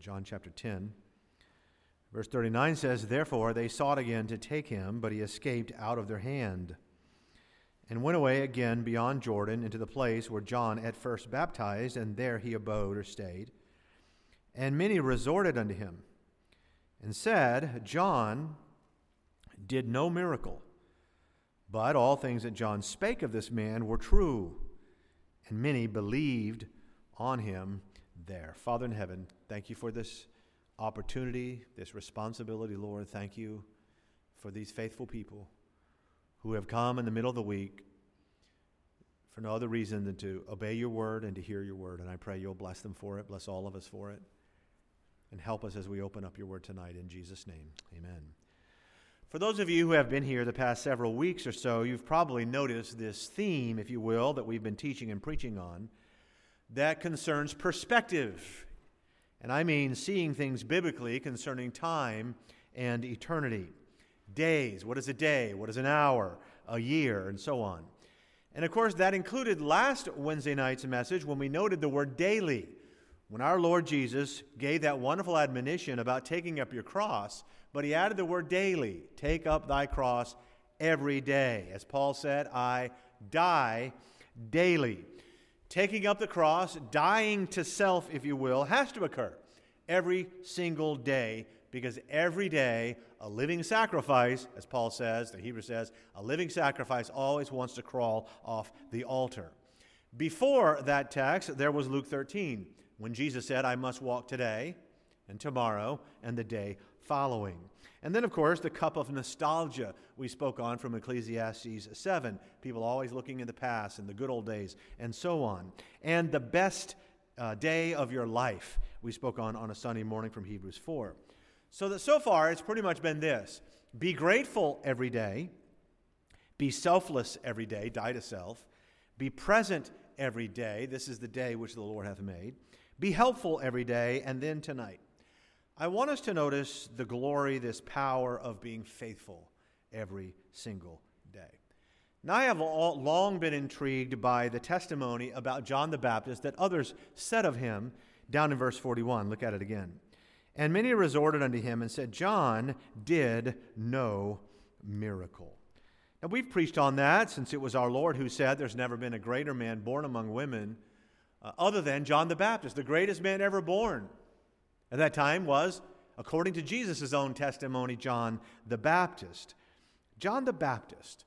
John 0.00 0.24
chapter 0.24 0.48
10. 0.48 0.94
Verse 2.10 2.26
39 2.26 2.74
says, 2.76 3.06
Therefore 3.06 3.52
they 3.52 3.68
sought 3.68 3.98
again 3.98 4.26
to 4.28 4.38
take 4.38 4.68
him, 4.68 4.98
but 4.98 5.12
he 5.12 5.20
escaped 5.20 5.72
out 5.78 5.98
of 5.98 6.08
their 6.08 6.18
hand, 6.18 6.74
and 7.90 8.02
went 8.02 8.16
away 8.16 8.40
again 8.40 8.82
beyond 8.82 9.20
Jordan 9.20 9.62
into 9.62 9.76
the 9.76 9.86
place 9.86 10.30
where 10.30 10.40
John 10.40 10.78
at 10.78 10.96
first 10.96 11.30
baptized, 11.30 11.98
and 11.98 12.16
there 12.16 12.38
he 12.38 12.54
abode 12.54 12.96
or 12.96 13.04
stayed. 13.04 13.52
And 14.54 14.78
many 14.78 14.98
resorted 15.00 15.58
unto 15.58 15.74
him, 15.74 15.98
and 17.02 17.14
said, 17.14 17.84
John 17.84 18.56
did 19.66 19.86
no 19.86 20.08
miracle, 20.08 20.62
but 21.70 21.94
all 21.94 22.16
things 22.16 22.44
that 22.44 22.54
John 22.54 22.80
spake 22.80 23.22
of 23.22 23.32
this 23.32 23.50
man 23.50 23.86
were 23.86 23.98
true, 23.98 24.62
and 25.48 25.60
many 25.60 25.86
believed 25.86 26.66
on 27.18 27.40
him 27.40 27.82
there. 28.30 28.54
Father 28.64 28.84
in 28.84 28.92
heaven, 28.92 29.26
thank 29.48 29.68
you 29.68 29.74
for 29.74 29.90
this 29.90 30.26
opportunity, 30.78 31.64
this 31.76 31.96
responsibility, 31.96 32.76
Lord. 32.76 33.08
Thank 33.08 33.36
you 33.36 33.64
for 34.38 34.52
these 34.52 34.70
faithful 34.70 35.04
people 35.04 35.48
who 36.38 36.52
have 36.52 36.68
come 36.68 37.00
in 37.00 37.04
the 37.04 37.10
middle 37.10 37.28
of 37.28 37.34
the 37.34 37.42
week 37.42 37.84
for 39.32 39.40
no 39.40 39.52
other 39.52 39.66
reason 39.66 40.04
than 40.04 40.14
to 40.16 40.44
obey 40.48 40.74
your 40.74 40.90
word 40.90 41.24
and 41.24 41.34
to 41.34 41.42
hear 41.42 41.64
your 41.64 41.74
word. 41.74 41.98
And 41.98 42.08
I 42.08 42.16
pray 42.16 42.38
you'll 42.38 42.54
bless 42.54 42.82
them 42.82 42.94
for 42.94 43.18
it, 43.18 43.26
bless 43.26 43.48
all 43.48 43.66
of 43.66 43.74
us 43.74 43.88
for 43.88 44.12
it, 44.12 44.22
and 45.32 45.40
help 45.40 45.64
us 45.64 45.74
as 45.74 45.88
we 45.88 46.00
open 46.00 46.24
up 46.24 46.38
your 46.38 46.46
word 46.46 46.62
tonight 46.62 46.94
in 46.94 47.08
Jesus' 47.08 47.48
name. 47.48 47.72
Amen. 47.96 48.20
For 49.28 49.40
those 49.40 49.58
of 49.58 49.68
you 49.68 49.88
who 49.88 49.92
have 49.92 50.08
been 50.08 50.24
here 50.24 50.44
the 50.44 50.52
past 50.52 50.84
several 50.84 51.14
weeks 51.14 51.48
or 51.48 51.52
so, 51.52 51.82
you've 51.82 52.06
probably 52.06 52.44
noticed 52.44 52.96
this 52.96 53.26
theme, 53.26 53.80
if 53.80 53.90
you 53.90 54.00
will, 54.00 54.32
that 54.34 54.46
we've 54.46 54.62
been 54.62 54.76
teaching 54.76 55.10
and 55.10 55.20
preaching 55.20 55.58
on 55.58 55.88
that 56.74 57.00
concerns 57.00 57.52
perspective 57.52 58.66
and 59.40 59.52
I 59.52 59.64
mean 59.64 59.94
seeing 59.94 60.34
things 60.34 60.62
biblically 60.62 61.18
concerning 61.18 61.70
time 61.70 62.34
and 62.74 63.04
eternity. 63.04 63.72
Days, 64.34 64.84
what 64.84 64.98
is 64.98 65.08
a 65.08 65.14
day? 65.14 65.54
What 65.54 65.70
is 65.70 65.76
an 65.76 65.86
hour? 65.86 66.38
A 66.68 66.78
year, 66.78 67.28
and 67.28 67.40
so 67.40 67.62
on. 67.62 67.84
And 68.54 68.64
of 68.64 68.70
course, 68.70 68.94
that 68.94 69.14
included 69.14 69.60
last 69.60 70.08
Wednesday 70.14 70.54
night's 70.54 70.84
message 70.84 71.24
when 71.24 71.38
we 71.38 71.48
noted 71.48 71.80
the 71.80 71.88
word 71.88 72.16
daily. 72.16 72.68
When 73.28 73.40
our 73.40 73.60
Lord 73.60 73.86
Jesus 73.86 74.42
gave 74.58 74.82
that 74.82 74.98
wonderful 74.98 75.38
admonition 75.38 76.00
about 76.00 76.24
taking 76.24 76.60
up 76.60 76.72
your 76.72 76.82
cross, 76.82 77.44
but 77.72 77.84
he 77.84 77.94
added 77.94 78.16
the 78.16 78.24
word 78.24 78.48
daily 78.48 79.02
take 79.16 79.46
up 79.46 79.68
thy 79.68 79.86
cross 79.86 80.34
every 80.80 81.20
day. 81.20 81.68
As 81.72 81.84
Paul 81.84 82.12
said, 82.12 82.48
I 82.48 82.90
die 83.30 83.92
daily. 84.50 85.04
Taking 85.70 86.04
up 86.08 86.18
the 86.18 86.26
cross, 86.26 86.76
dying 86.90 87.46
to 87.48 87.62
self, 87.62 88.08
if 88.12 88.26
you 88.26 88.34
will, 88.34 88.64
has 88.64 88.90
to 88.92 89.04
occur 89.04 89.32
every 89.88 90.26
single 90.42 90.96
day 90.96 91.46
because 91.70 91.96
every 92.10 92.48
day 92.48 92.96
a 93.20 93.28
living 93.28 93.62
sacrifice, 93.62 94.48
as 94.56 94.66
Paul 94.66 94.90
says, 94.90 95.30
the 95.30 95.40
Hebrew 95.40 95.62
says, 95.62 95.92
a 96.16 96.22
living 96.22 96.48
sacrifice 96.48 97.08
always 97.08 97.52
wants 97.52 97.74
to 97.74 97.82
crawl 97.82 98.28
off 98.44 98.72
the 98.90 99.04
altar. 99.04 99.52
Before 100.16 100.80
that 100.86 101.12
text, 101.12 101.56
there 101.56 101.70
was 101.70 101.86
Luke 101.86 102.08
13, 102.08 102.66
when 102.98 103.14
Jesus 103.14 103.46
said, 103.46 103.64
I 103.64 103.76
must 103.76 104.02
walk 104.02 104.26
today 104.26 104.74
and 105.28 105.38
tomorrow 105.38 106.00
and 106.24 106.36
the 106.36 106.42
day 106.42 106.78
following. 107.04 107.69
And 108.02 108.14
then, 108.14 108.24
of 108.24 108.32
course, 108.32 108.60
the 108.60 108.70
cup 108.70 108.96
of 108.96 109.10
nostalgia 109.10 109.94
we 110.16 110.26
spoke 110.26 110.58
on 110.58 110.78
from 110.78 110.94
Ecclesiastes 110.94 111.88
7. 111.92 112.38
People 112.62 112.82
always 112.82 113.12
looking 113.12 113.40
in 113.40 113.46
the 113.46 113.52
past 113.52 113.98
and 113.98 114.08
the 114.08 114.14
good 114.14 114.30
old 114.30 114.46
days, 114.46 114.76
and 114.98 115.14
so 115.14 115.42
on. 115.42 115.70
And 116.02 116.32
the 116.32 116.40
best 116.40 116.94
uh, 117.36 117.54
day 117.54 117.94
of 117.94 118.10
your 118.12 118.26
life 118.26 118.78
we 119.02 119.12
spoke 119.12 119.38
on 119.38 119.54
on 119.54 119.70
a 119.70 119.74
Sunday 119.74 120.02
morning 120.02 120.30
from 120.30 120.44
Hebrews 120.44 120.78
4. 120.78 121.14
So 121.70 121.88
that 121.90 122.00
so 122.00 122.18
far 122.18 122.50
it's 122.50 122.62
pretty 122.62 122.82
much 122.82 123.02
been 123.02 123.20
this 123.20 123.60
be 123.98 124.12
grateful 124.12 124.80
every 124.84 125.10
day, 125.10 125.50
be 126.58 126.70
selfless 126.70 127.36
every 127.44 127.66
day, 127.66 127.90
die 127.90 128.12
to 128.12 128.20
self, 128.20 128.64
be 129.18 129.30
present 129.30 129.90
every 130.18 130.48
day. 130.48 130.86
This 130.86 131.08
is 131.08 131.18
the 131.18 131.28
day 131.28 131.54
which 131.54 131.74
the 131.74 131.82
Lord 131.82 132.06
hath 132.06 132.20
made. 132.20 132.54
Be 132.98 133.10
helpful 133.12 133.60
every 133.62 133.84
day, 133.84 134.22
and 134.24 134.40
then 134.40 134.60
tonight. 134.60 135.00
I 135.80 135.86
want 135.86 136.10
us 136.10 136.20
to 136.22 136.34
notice 136.34 136.90
the 136.94 137.06
glory, 137.06 137.56
this 137.56 137.80
power 137.80 138.38
of 138.38 138.60
being 138.60 138.82
faithful 138.82 139.48
every 139.94 140.34
single 140.52 141.00
day. 141.32 141.40
Now, 142.22 142.34
I 142.34 142.44
have 142.44 142.60
all, 142.60 143.00
long 143.00 143.38
been 143.38 143.54
intrigued 143.54 144.20
by 144.20 144.50
the 144.50 144.60
testimony 144.60 145.30
about 145.30 145.64
John 145.64 145.90
the 145.90 145.96
Baptist 145.96 146.42
that 146.42 146.54
others 146.58 146.92
said 147.14 147.46
of 147.46 147.56
him 147.56 147.92
down 148.28 148.52
in 148.52 148.58
verse 148.58 148.76
41. 148.76 149.30
Look 149.30 149.42
at 149.42 149.54
it 149.54 149.62
again. 149.62 149.94
And 150.54 150.70
many 150.70 150.92
resorted 150.92 151.42
unto 151.42 151.58
him 151.58 151.80
and 151.80 151.90
said, 151.90 152.12
John 152.12 152.74
did 153.02 153.54
no 153.74 154.40
miracle. 154.86 155.56
Now, 156.22 156.28
we've 156.28 156.50
preached 156.50 156.76
on 156.76 156.96
that 156.96 157.30
since 157.30 157.54
it 157.54 157.60
was 157.62 157.74
our 157.74 157.90
Lord 157.90 158.18
who 158.18 158.28
said 158.28 158.58
there's 158.58 158.76
never 158.76 158.98
been 158.98 159.14
a 159.14 159.18
greater 159.18 159.54
man 159.54 159.80
born 159.80 160.04
among 160.04 160.34
women 160.34 160.76
uh, 161.40 161.52
other 161.58 161.80
than 161.80 162.04
John 162.04 162.28
the 162.28 162.36
Baptist, 162.36 162.76
the 162.76 162.82
greatest 162.82 163.22
man 163.22 163.40
ever 163.40 163.62
born 163.62 164.10
at 164.92 164.98
that 164.98 165.14
time 165.14 165.46
was, 165.46 165.80
according 166.18 166.54
to 166.54 166.62
Jesus' 166.62 167.12
own 167.12 167.34
testimony, 167.34 167.96
John 167.96 168.40
the 168.66 168.78
Baptist. 168.78 169.54
John 170.18 170.44
the 170.44 170.52
Baptist, 170.52 171.24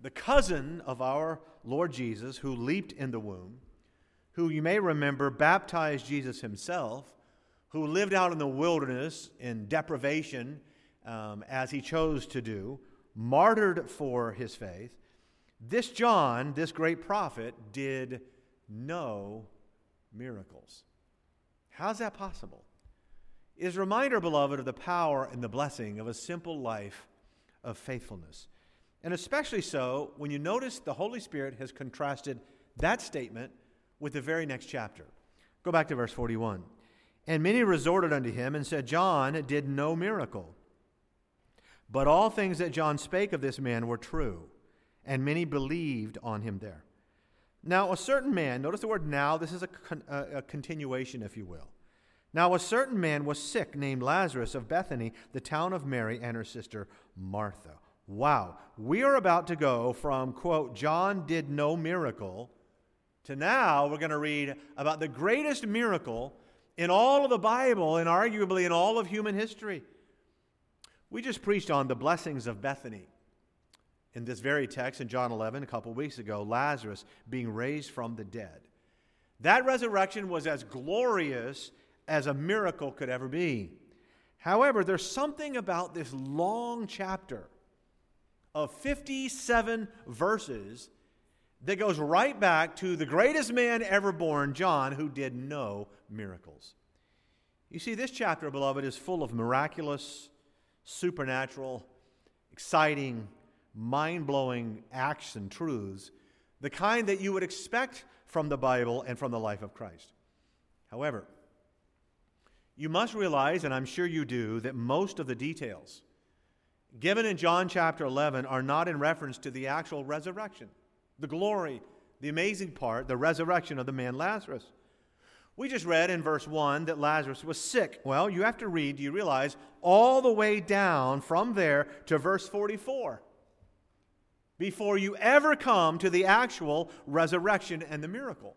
the 0.00 0.10
cousin 0.10 0.80
of 0.86 1.02
our 1.02 1.40
Lord 1.64 1.92
Jesus, 1.92 2.36
who 2.38 2.54
leaped 2.54 2.92
in 2.92 3.10
the 3.10 3.18
womb, 3.18 3.58
who 4.32 4.48
you 4.48 4.62
may 4.62 4.78
remember 4.78 5.30
baptized 5.30 6.06
Jesus 6.06 6.40
himself, 6.40 7.12
who 7.70 7.86
lived 7.86 8.14
out 8.14 8.32
in 8.32 8.38
the 8.38 8.46
wilderness 8.46 9.30
in 9.40 9.66
deprivation 9.66 10.60
um, 11.04 11.44
as 11.48 11.70
he 11.70 11.80
chose 11.80 12.26
to 12.26 12.40
do, 12.40 12.78
martyred 13.14 13.90
for 13.90 14.32
his 14.32 14.54
faith. 14.54 14.96
This 15.60 15.90
John, 15.90 16.52
this 16.54 16.70
great 16.70 17.02
prophet, 17.02 17.54
did 17.72 18.20
no 18.68 19.46
miracles. 20.14 20.84
How's 21.70 21.98
that 21.98 22.14
possible? 22.14 22.64
Is 23.58 23.76
a 23.76 23.80
reminder, 23.80 24.20
beloved, 24.20 24.58
of 24.58 24.64
the 24.64 24.72
power 24.72 25.28
and 25.30 25.42
the 25.42 25.48
blessing 25.48 25.98
of 26.00 26.06
a 26.06 26.14
simple 26.14 26.60
life 26.60 27.06
of 27.64 27.76
faithfulness. 27.76 28.48
And 29.02 29.12
especially 29.12 29.62
so 29.62 30.12
when 30.16 30.30
you 30.30 30.38
notice 30.38 30.78
the 30.78 30.94
Holy 30.94 31.20
Spirit 31.20 31.56
has 31.58 31.72
contrasted 31.72 32.40
that 32.76 33.02
statement 33.02 33.52
with 34.00 34.12
the 34.12 34.20
very 34.20 34.46
next 34.46 34.66
chapter. 34.66 35.04
Go 35.62 35.72
back 35.72 35.88
to 35.88 35.94
verse 35.94 36.12
41. 36.12 36.62
And 37.26 37.42
many 37.42 37.62
resorted 37.62 38.12
unto 38.12 38.32
him 38.32 38.54
and 38.54 38.66
said, 38.66 38.86
John 38.86 39.42
did 39.46 39.68
no 39.68 39.94
miracle. 39.94 40.54
But 41.90 42.06
all 42.06 42.30
things 42.30 42.58
that 42.58 42.72
John 42.72 42.98
spake 42.98 43.32
of 43.32 43.40
this 43.40 43.58
man 43.58 43.86
were 43.86 43.96
true, 43.96 44.44
and 45.04 45.24
many 45.24 45.44
believed 45.44 46.18
on 46.22 46.42
him 46.42 46.58
there. 46.58 46.84
Now, 47.62 47.92
a 47.92 47.96
certain 47.96 48.32
man, 48.32 48.62
notice 48.62 48.80
the 48.80 48.88
word 48.88 49.06
now, 49.06 49.36
this 49.36 49.52
is 49.52 49.62
a, 49.62 49.66
con- 49.66 50.04
a, 50.08 50.42
continuation, 50.42 51.22
if 51.22 51.36
you 51.36 51.44
will. 51.44 51.68
Now, 52.34 52.54
a 52.54 52.58
certain 52.58 53.00
man 53.00 53.24
was 53.24 53.42
sick 53.42 53.74
named 53.74 54.02
Lazarus 54.02 54.54
of 54.54 54.68
Bethany, 54.68 55.12
the 55.32 55.40
town 55.40 55.72
of 55.72 55.86
Mary 55.86 56.20
and 56.22 56.36
her 56.36 56.44
sister 56.44 56.86
Martha. 57.16 57.78
Wow. 58.06 58.58
We 58.76 59.02
are 59.02 59.16
about 59.16 59.46
to 59.48 59.56
go 59.56 59.92
from, 59.92 60.32
quote, 60.32 60.74
John 60.74 61.26
did 61.26 61.48
no 61.48 61.76
miracle, 61.76 62.50
to 63.24 63.36
now 63.36 63.86
we're 63.86 63.98
going 63.98 64.10
to 64.10 64.18
read 64.18 64.54
about 64.76 65.00
the 65.00 65.08
greatest 65.08 65.66
miracle 65.66 66.34
in 66.76 66.90
all 66.90 67.24
of 67.24 67.30
the 67.30 67.38
Bible 67.38 67.96
and 67.96 68.08
arguably 68.08 68.64
in 68.64 68.72
all 68.72 68.98
of 68.98 69.06
human 69.06 69.34
history. 69.34 69.82
We 71.10 71.22
just 71.22 71.42
preached 71.42 71.70
on 71.70 71.88
the 71.88 71.96
blessings 71.96 72.46
of 72.46 72.60
Bethany 72.60 73.08
in 74.14 74.24
this 74.24 74.40
very 74.40 74.66
text 74.66 75.00
in 75.00 75.08
John 75.08 75.32
11 75.32 75.62
a 75.62 75.66
couple 75.66 75.92
weeks 75.92 76.18
ago 76.18 76.42
Lazarus 76.42 77.04
being 77.28 77.48
raised 77.48 77.90
from 77.90 78.16
the 78.16 78.24
dead. 78.24 78.60
That 79.40 79.64
resurrection 79.64 80.28
was 80.28 80.46
as 80.46 80.64
glorious 80.64 81.70
as 82.08 82.26
a 82.26 82.34
miracle 82.34 82.90
could 82.90 83.08
ever 83.08 83.28
be. 83.28 83.70
However, 84.38 84.82
there's 84.82 85.08
something 85.08 85.56
about 85.56 85.94
this 85.94 86.12
long 86.12 86.86
chapter 86.86 87.48
of 88.54 88.72
57 88.72 89.88
verses 90.06 90.88
that 91.64 91.76
goes 91.76 91.98
right 91.98 92.38
back 92.38 92.76
to 92.76 92.96
the 92.96 93.06
greatest 93.06 93.52
man 93.52 93.82
ever 93.82 94.12
born, 94.12 94.54
John, 94.54 94.92
who 94.92 95.08
did 95.08 95.34
no 95.34 95.88
miracles. 96.08 96.74
You 97.70 97.78
see, 97.78 97.94
this 97.94 98.10
chapter, 98.10 98.50
beloved, 98.50 98.84
is 98.84 98.96
full 98.96 99.22
of 99.22 99.34
miraculous, 99.34 100.30
supernatural, 100.84 101.84
exciting, 102.52 103.28
mind 103.74 104.26
blowing 104.26 104.84
acts 104.92 105.36
and 105.36 105.50
truths, 105.50 106.10
the 106.60 106.70
kind 106.70 107.08
that 107.08 107.20
you 107.20 107.32
would 107.32 107.42
expect 107.42 108.04
from 108.26 108.48
the 108.48 108.56
Bible 108.56 109.02
and 109.02 109.18
from 109.18 109.30
the 109.30 109.38
life 109.38 109.62
of 109.62 109.74
Christ. 109.74 110.12
However, 110.90 111.24
you 112.78 112.88
must 112.88 113.12
realize, 113.12 113.64
and 113.64 113.74
I'm 113.74 113.84
sure 113.84 114.06
you 114.06 114.24
do, 114.24 114.60
that 114.60 114.74
most 114.74 115.18
of 115.18 115.26
the 115.26 115.34
details 115.34 116.02
given 117.00 117.26
in 117.26 117.36
John 117.36 117.68
chapter 117.68 118.04
11 118.04 118.46
are 118.46 118.62
not 118.62 118.88
in 118.88 118.98
reference 118.98 119.36
to 119.38 119.50
the 119.50 119.66
actual 119.66 120.04
resurrection, 120.04 120.68
the 121.18 121.26
glory, 121.26 121.82
the 122.20 122.28
amazing 122.28 122.70
part, 122.70 123.08
the 123.08 123.16
resurrection 123.16 123.78
of 123.78 123.86
the 123.86 123.92
man 123.92 124.14
Lazarus. 124.16 124.64
We 125.56 125.68
just 125.68 125.84
read 125.84 126.08
in 126.08 126.22
verse 126.22 126.46
1 126.46 126.86
that 126.86 127.00
Lazarus 127.00 127.44
was 127.44 127.60
sick. 127.60 128.00
Well, 128.04 128.30
you 128.30 128.42
have 128.42 128.56
to 128.58 128.68
read, 128.68 128.96
do 128.96 129.02
you 129.02 129.12
realize, 129.12 129.56
all 129.82 130.22
the 130.22 130.32
way 130.32 130.60
down 130.60 131.20
from 131.20 131.54
there 131.54 131.88
to 132.06 132.16
verse 132.16 132.48
44 132.48 133.20
before 134.58 134.98
you 134.98 135.16
ever 135.16 135.56
come 135.56 135.98
to 135.98 136.10
the 136.10 136.24
actual 136.24 136.90
resurrection 137.06 137.82
and 137.82 138.02
the 138.02 138.08
miracle. 138.08 138.56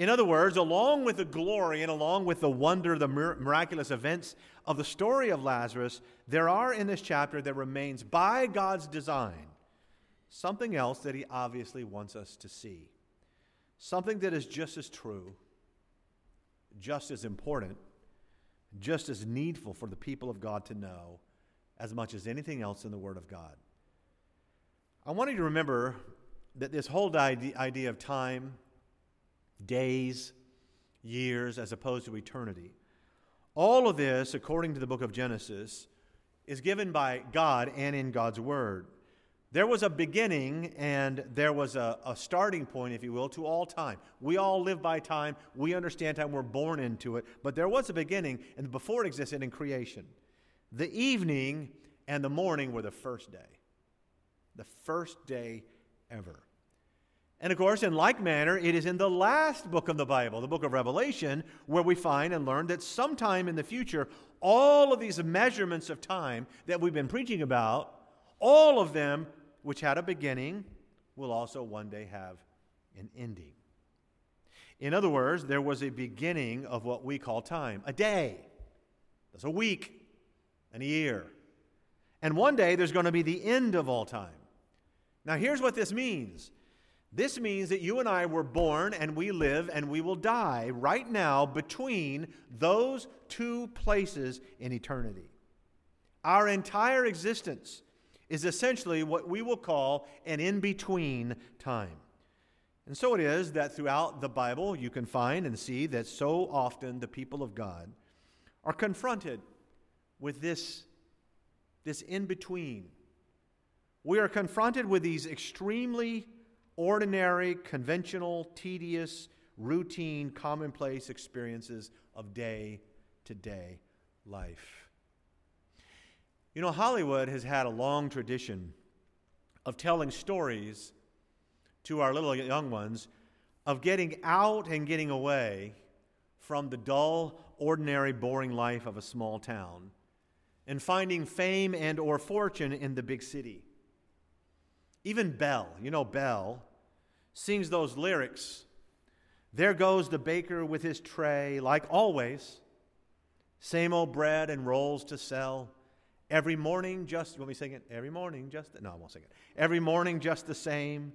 In 0.00 0.08
other 0.08 0.24
words, 0.24 0.56
along 0.56 1.04
with 1.04 1.18
the 1.18 1.26
glory 1.26 1.82
and 1.82 1.90
along 1.90 2.24
with 2.24 2.40
the 2.40 2.48
wonder, 2.48 2.98
the 2.98 3.06
miraculous 3.06 3.90
events 3.90 4.34
of 4.64 4.78
the 4.78 4.84
story 4.84 5.28
of 5.28 5.42
Lazarus, 5.42 6.00
there 6.26 6.48
are 6.48 6.72
in 6.72 6.86
this 6.86 7.02
chapter 7.02 7.42
that 7.42 7.52
remains 7.52 8.02
by 8.02 8.46
God's 8.46 8.86
design 8.86 9.46
something 10.30 10.74
else 10.74 11.00
that 11.00 11.14
he 11.14 11.26
obviously 11.30 11.84
wants 11.84 12.16
us 12.16 12.34
to 12.36 12.48
see. 12.48 12.88
Something 13.76 14.20
that 14.20 14.32
is 14.32 14.46
just 14.46 14.78
as 14.78 14.88
true 14.88 15.34
just 16.80 17.10
as 17.10 17.26
important, 17.26 17.76
just 18.78 19.10
as 19.10 19.26
needful 19.26 19.74
for 19.74 19.86
the 19.86 19.96
people 19.96 20.30
of 20.30 20.40
God 20.40 20.64
to 20.66 20.74
know 20.74 21.18
as 21.78 21.92
much 21.92 22.14
as 22.14 22.26
anything 22.26 22.62
else 22.62 22.86
in 22.86 22.90
the 22.90 22.96
Word 22.96 23.18
of 23.18 23.28
God. 23.28 23.54
I 25.04 25.10
want 25.10 25.30
you 25.30 25.36
to 25.36 25.42
remember 25.42 25.96
that 26.56 26.72
this 26.72 26.86
whole 26.86 27.14
idea 27.14 27.90
of 27.90 27.98
time, 27.98 28.54
days, 29.66 30.32
years, 31.02 31.58
as 31.58 31.72
opposed 31.72 32.06
to 32.06 32.16
eternity, 32.16 32.72
all 33.54 33.88
of 33.88 33.96
this, 33.96 34.34
according 34.34 34.74
to 34.74 34.80
the 34.80 34.86
book 34.86 35.02
of 35.02 35.12
Genesis, 35.12 35.88
is 36.46 36.60
given 36.60 36.92
by 36.92 37.22
God 37.32 37.72
and 37.76 37.94
in 37.94 38.10
God's 38.10 38.40
Word. 38.40 38.86
There 39.52 39.66
was 39.66 39.82
a 39.82 39.90
beginning 39.90 40.74
and 40.76 41.24
there 41.34 41.52
was 41.52 41.74
a, 41.74 41.98
a, 42.06 42.14
starting 42.14 42.66
point, 42.66 42.94
if 42.94 43.02
you 43.02 43.12
will, 43.12 43.28
to 43.30 43.44
all 43.44 43.66
time. 43.66 43.98
We 44.20 44.36
all 44.36 44.62
live 44.62 44.80
by 44.80 45.00
time. 45.00 45.34
We 45.56 45.74
understand 45.74 46.16
time. 46.16 46.30
We're 46.30 46.42
born 46.42 46.78
into 46.78 47.16
it. 47.16 47.24
But 47.42 47.56
there 47.56 47.68
was 47.68 47.90
a 47.90 47.92
beginning, 47.92 48.38
and 48.56 48.70
before 48.70 49.04
it 49.04 49.08
existed 49.08 49.42
in 49.42 49.50
creation. 49.50 50.06
The 50.70 50.92
evening 50.92 51.70
and 52.06 52.22
the 52.22 52.30
morning 52.30 52.72
were 52.72 52.82
the 52.82 52.92
first 52.92 53.32
day. 53.32 53.38
The 54.54 54.66
first 54.84 55.26
day 55.26 55.64
ever. 56.12 56.40
And 57.40 57.52
of 57.52 57.58
course, 57.58 57.82
in 57.82 57.94
like 57.94 58.20
manner, 58.20 58.58
it 58.58 58.74
is 58.74 58.84
in 58.84 58.98
the 58.98 59.08
last 59.08 59.70
book 59.70 59.88
of 59.88 59.96
the 59.96 60.04
Bible, 60.04 60.42
the 60.42 60.48
book 60.48 60.62
of 60.62 60.72
Revelation, 60.72 61.42
where 61.66 61.82
we 61.82 61.94
find 61.94 62.34
and 62.34 62.44
learn 62.44 62.66
that 62.66 62.82
sometime 62.82 63.48
in 63.48 63.56
the 63.56 63.62
future, 63.62 64.08
all 64.40 64.92
of 64.92 65.00
these 65.00 65.22
measurements 65.22 65.88
of 65.88 66.02
time 66.02 66.46
that 66.66 66.80
we've 66.80 66.92
been 66.92 67.08
preaching 67.08 67.40
about, 67.40 67.94
all 68.40 68.78
of 68.78 68.92
them 68.92 69.26
which 69.62 69.80
had 69.80 69.96
a 69.96 70.02
beginning, 70.02 70.64
will 71.16 71.32
also 71.32 71.62
one 71.62 71.88
day 71.88 72.08
have 72.10 72.36
an 72.98 73.08
ending. 73.16 73.52
In 74.78 74.94
other 74.94 75.08
words, 75.08 75.44
there 75.44 75.60
was 75.60 75.82
a 75.82 75.90
beginning 75.90 76.66
of 76.66 76.84
what 76.84 77.04
we 77.04 77.18
call 77.18 77.42
time 77.42 77.82
a 77.86 77.92
day, 77.92 78.36
that's 79.32 79.44
a 79.44 79.50
week, 79.50 80.00
and 80.72 80.82
a 80.82 80.86
year. 80.86 81.26
And 82.22 82.36
one 82.36 82.56
day 82.56 82.76
there's 82.76 82.92
going 82.92 83.06
to 83.06 83.12
be 83.12 83.22
the 83.22 83.42
end 83.44 83.74
of 83.74 83.88
all 83.88 84.04
time. 84.04 84.28
Now, 85.24 85.36
here's 85.36 85.60
what 85.60 85.74
this 85.74 85.92
means 85.92 86.50
this 87.12 87.40
means 87.40 87.68
that 87.70 87.80
you 87.80 87.98
and 87.98 88.08
I 88.08 88.26
were 88.26 88.44
born 88.44 88.94
and 88.94 89.16
we 89.16 89.32
live 89.32 89.68
and 89.72 89.88
we 89.88 90.00
will 90.00 90.14
die 90.14 90.70
right 90.70 91.10
now 91.10 91.44
between 91.44 92.28
those 92.56 93.08
two 93.28 93.66
places 93.68 94.40
in 94.60 94.72
eternity. 94.72 95.30
Our 96.24 96.48
entire 96.48 97.06
existence 97.06 97.82
is 98.28 98.44
essentially 98.44 99.02
what 99.02 99.28
we 99.28 99.42
will 99.42 99.56
call 99.56 100.06
an 100.24 100.38
in 100.38 100.60
between 100.60 101.34
time. 101.58 101.96
And 102.86 102.96
so 102.96 103.14
it 103.14 103.20
is 103.20 103.52
that 103.52 103.74
throughout 103.74 104.20
the 104.20 104.28
Bible, 104.28 104.76
you 104.76 104.90
can 104.90 105.04
find 105.04 105.46
and 105.46 105.58
see 105.58 105.86
that 105.86 106.06
so 106.06 106.48
often 106.50 107.00
the 107.00 107.08
people 107.08 107.42
of 107.42 107.54
God 107.54 107.90
are 108.64 108.72
confronted 108.72 109.40
with 110.20 110.40
this, 110.40 110.84
this 111.84 112.02
in 112.02 112.26
between. 112.26 112.88
We 114.04 114.18
are 114.18 114.28
confronted 114.28 114.86
with 114.86 115.02
these 115.02 115.26
extremely 115.26 116.26
ordinary, 116.80 117.56
conventional, 117.56 118.44
tedious, 118.54 119.28
routine, 119.58 120.30
commonplace 120.30 121.10
experiences 121.10 121.90
of 122.16 122.32
day 122.32 122.80
to 123.26 123.34
day 123.34 123.78
life. 124.24 124.88
You 126.54 126.62
know, 126.62 126.70
Hollywood 126.72 127.28
has 127.28 127.42
had 127.42 127.66
a 127.66 127.68
long 127.68 128.08
tradition 128.08 128.72
of 129.66 129.76
telling 129.76 130.10
stories 130.10 130.94
to 131.84 132.00
our 132.00 132.14
little 132.14 132.34
young 132.34 132.70
ones 132.70 133.08
of 133.66 133.82
getting 133.82 134.16
out 134.24 134.66
and 134.66 134.86
getting 134.86 135.10
away 135.10 135.74
from 136.38 136.70
the 136.70 136.78
dull, 136.78 137.38
ordinary, 137.58 138.14
boring 138.14 138.52
life 138.52 138.86
of 138.86 138.96
a 138.96 139.02
small 139.02 139.38
town 139.38 139.90
and 140.66 140.82
finding 140.82 141.26
fame 141.26 141.74
and 141.74 142.00
or 142.00 142.18
fortune 142.18 142.72
in 142.72 142.94
the 142.94 143.02
big 143.02 143.22
city. 143.22 143.64
Even 145.04 145.30
Belle, 145.30 145.68
you 145.82 145.90
know 145.90 146.04
Belle, 146.04 146.62
sings 147.40 147.70
those 147.70 147.96
lyrics. 147.96 148.66
There 149.54 149.72
goes 149.72 150.10
the 150.10 150.18
baker 150.18 150.62
with 150.62 150.82
his 150.82 151.00
tray, 151.00 151.58
like 151.58 151.84
always, 151.88 152.60
same 153.60 153.94
old 153.94 154.12
bread 154.12 154.50
and 154.50 154.66
rolls 154.66 155.04
to 155.04 155.16
sell. 155.16 155.70
Every 156.28 156.54
morning, 156.54 157.06
just, 157.06 157.38
when 157.38 157.48
we 157.48 157.54
sing 157.54 157.72
it, 157.72 157.82
every 157.90 158.10
morning, 158.10 158.50
just, 158.50 158.70
no, 158.82 158.92
I 158.92 158.94
won't 158.94 159.10
sing 159.10 159.22
it. 159.22 159.32
Every 159.56 159.80
morning, 159.80 160.20
just 160.20 160.46
the 160.46 160.54
same. 160.54 161.14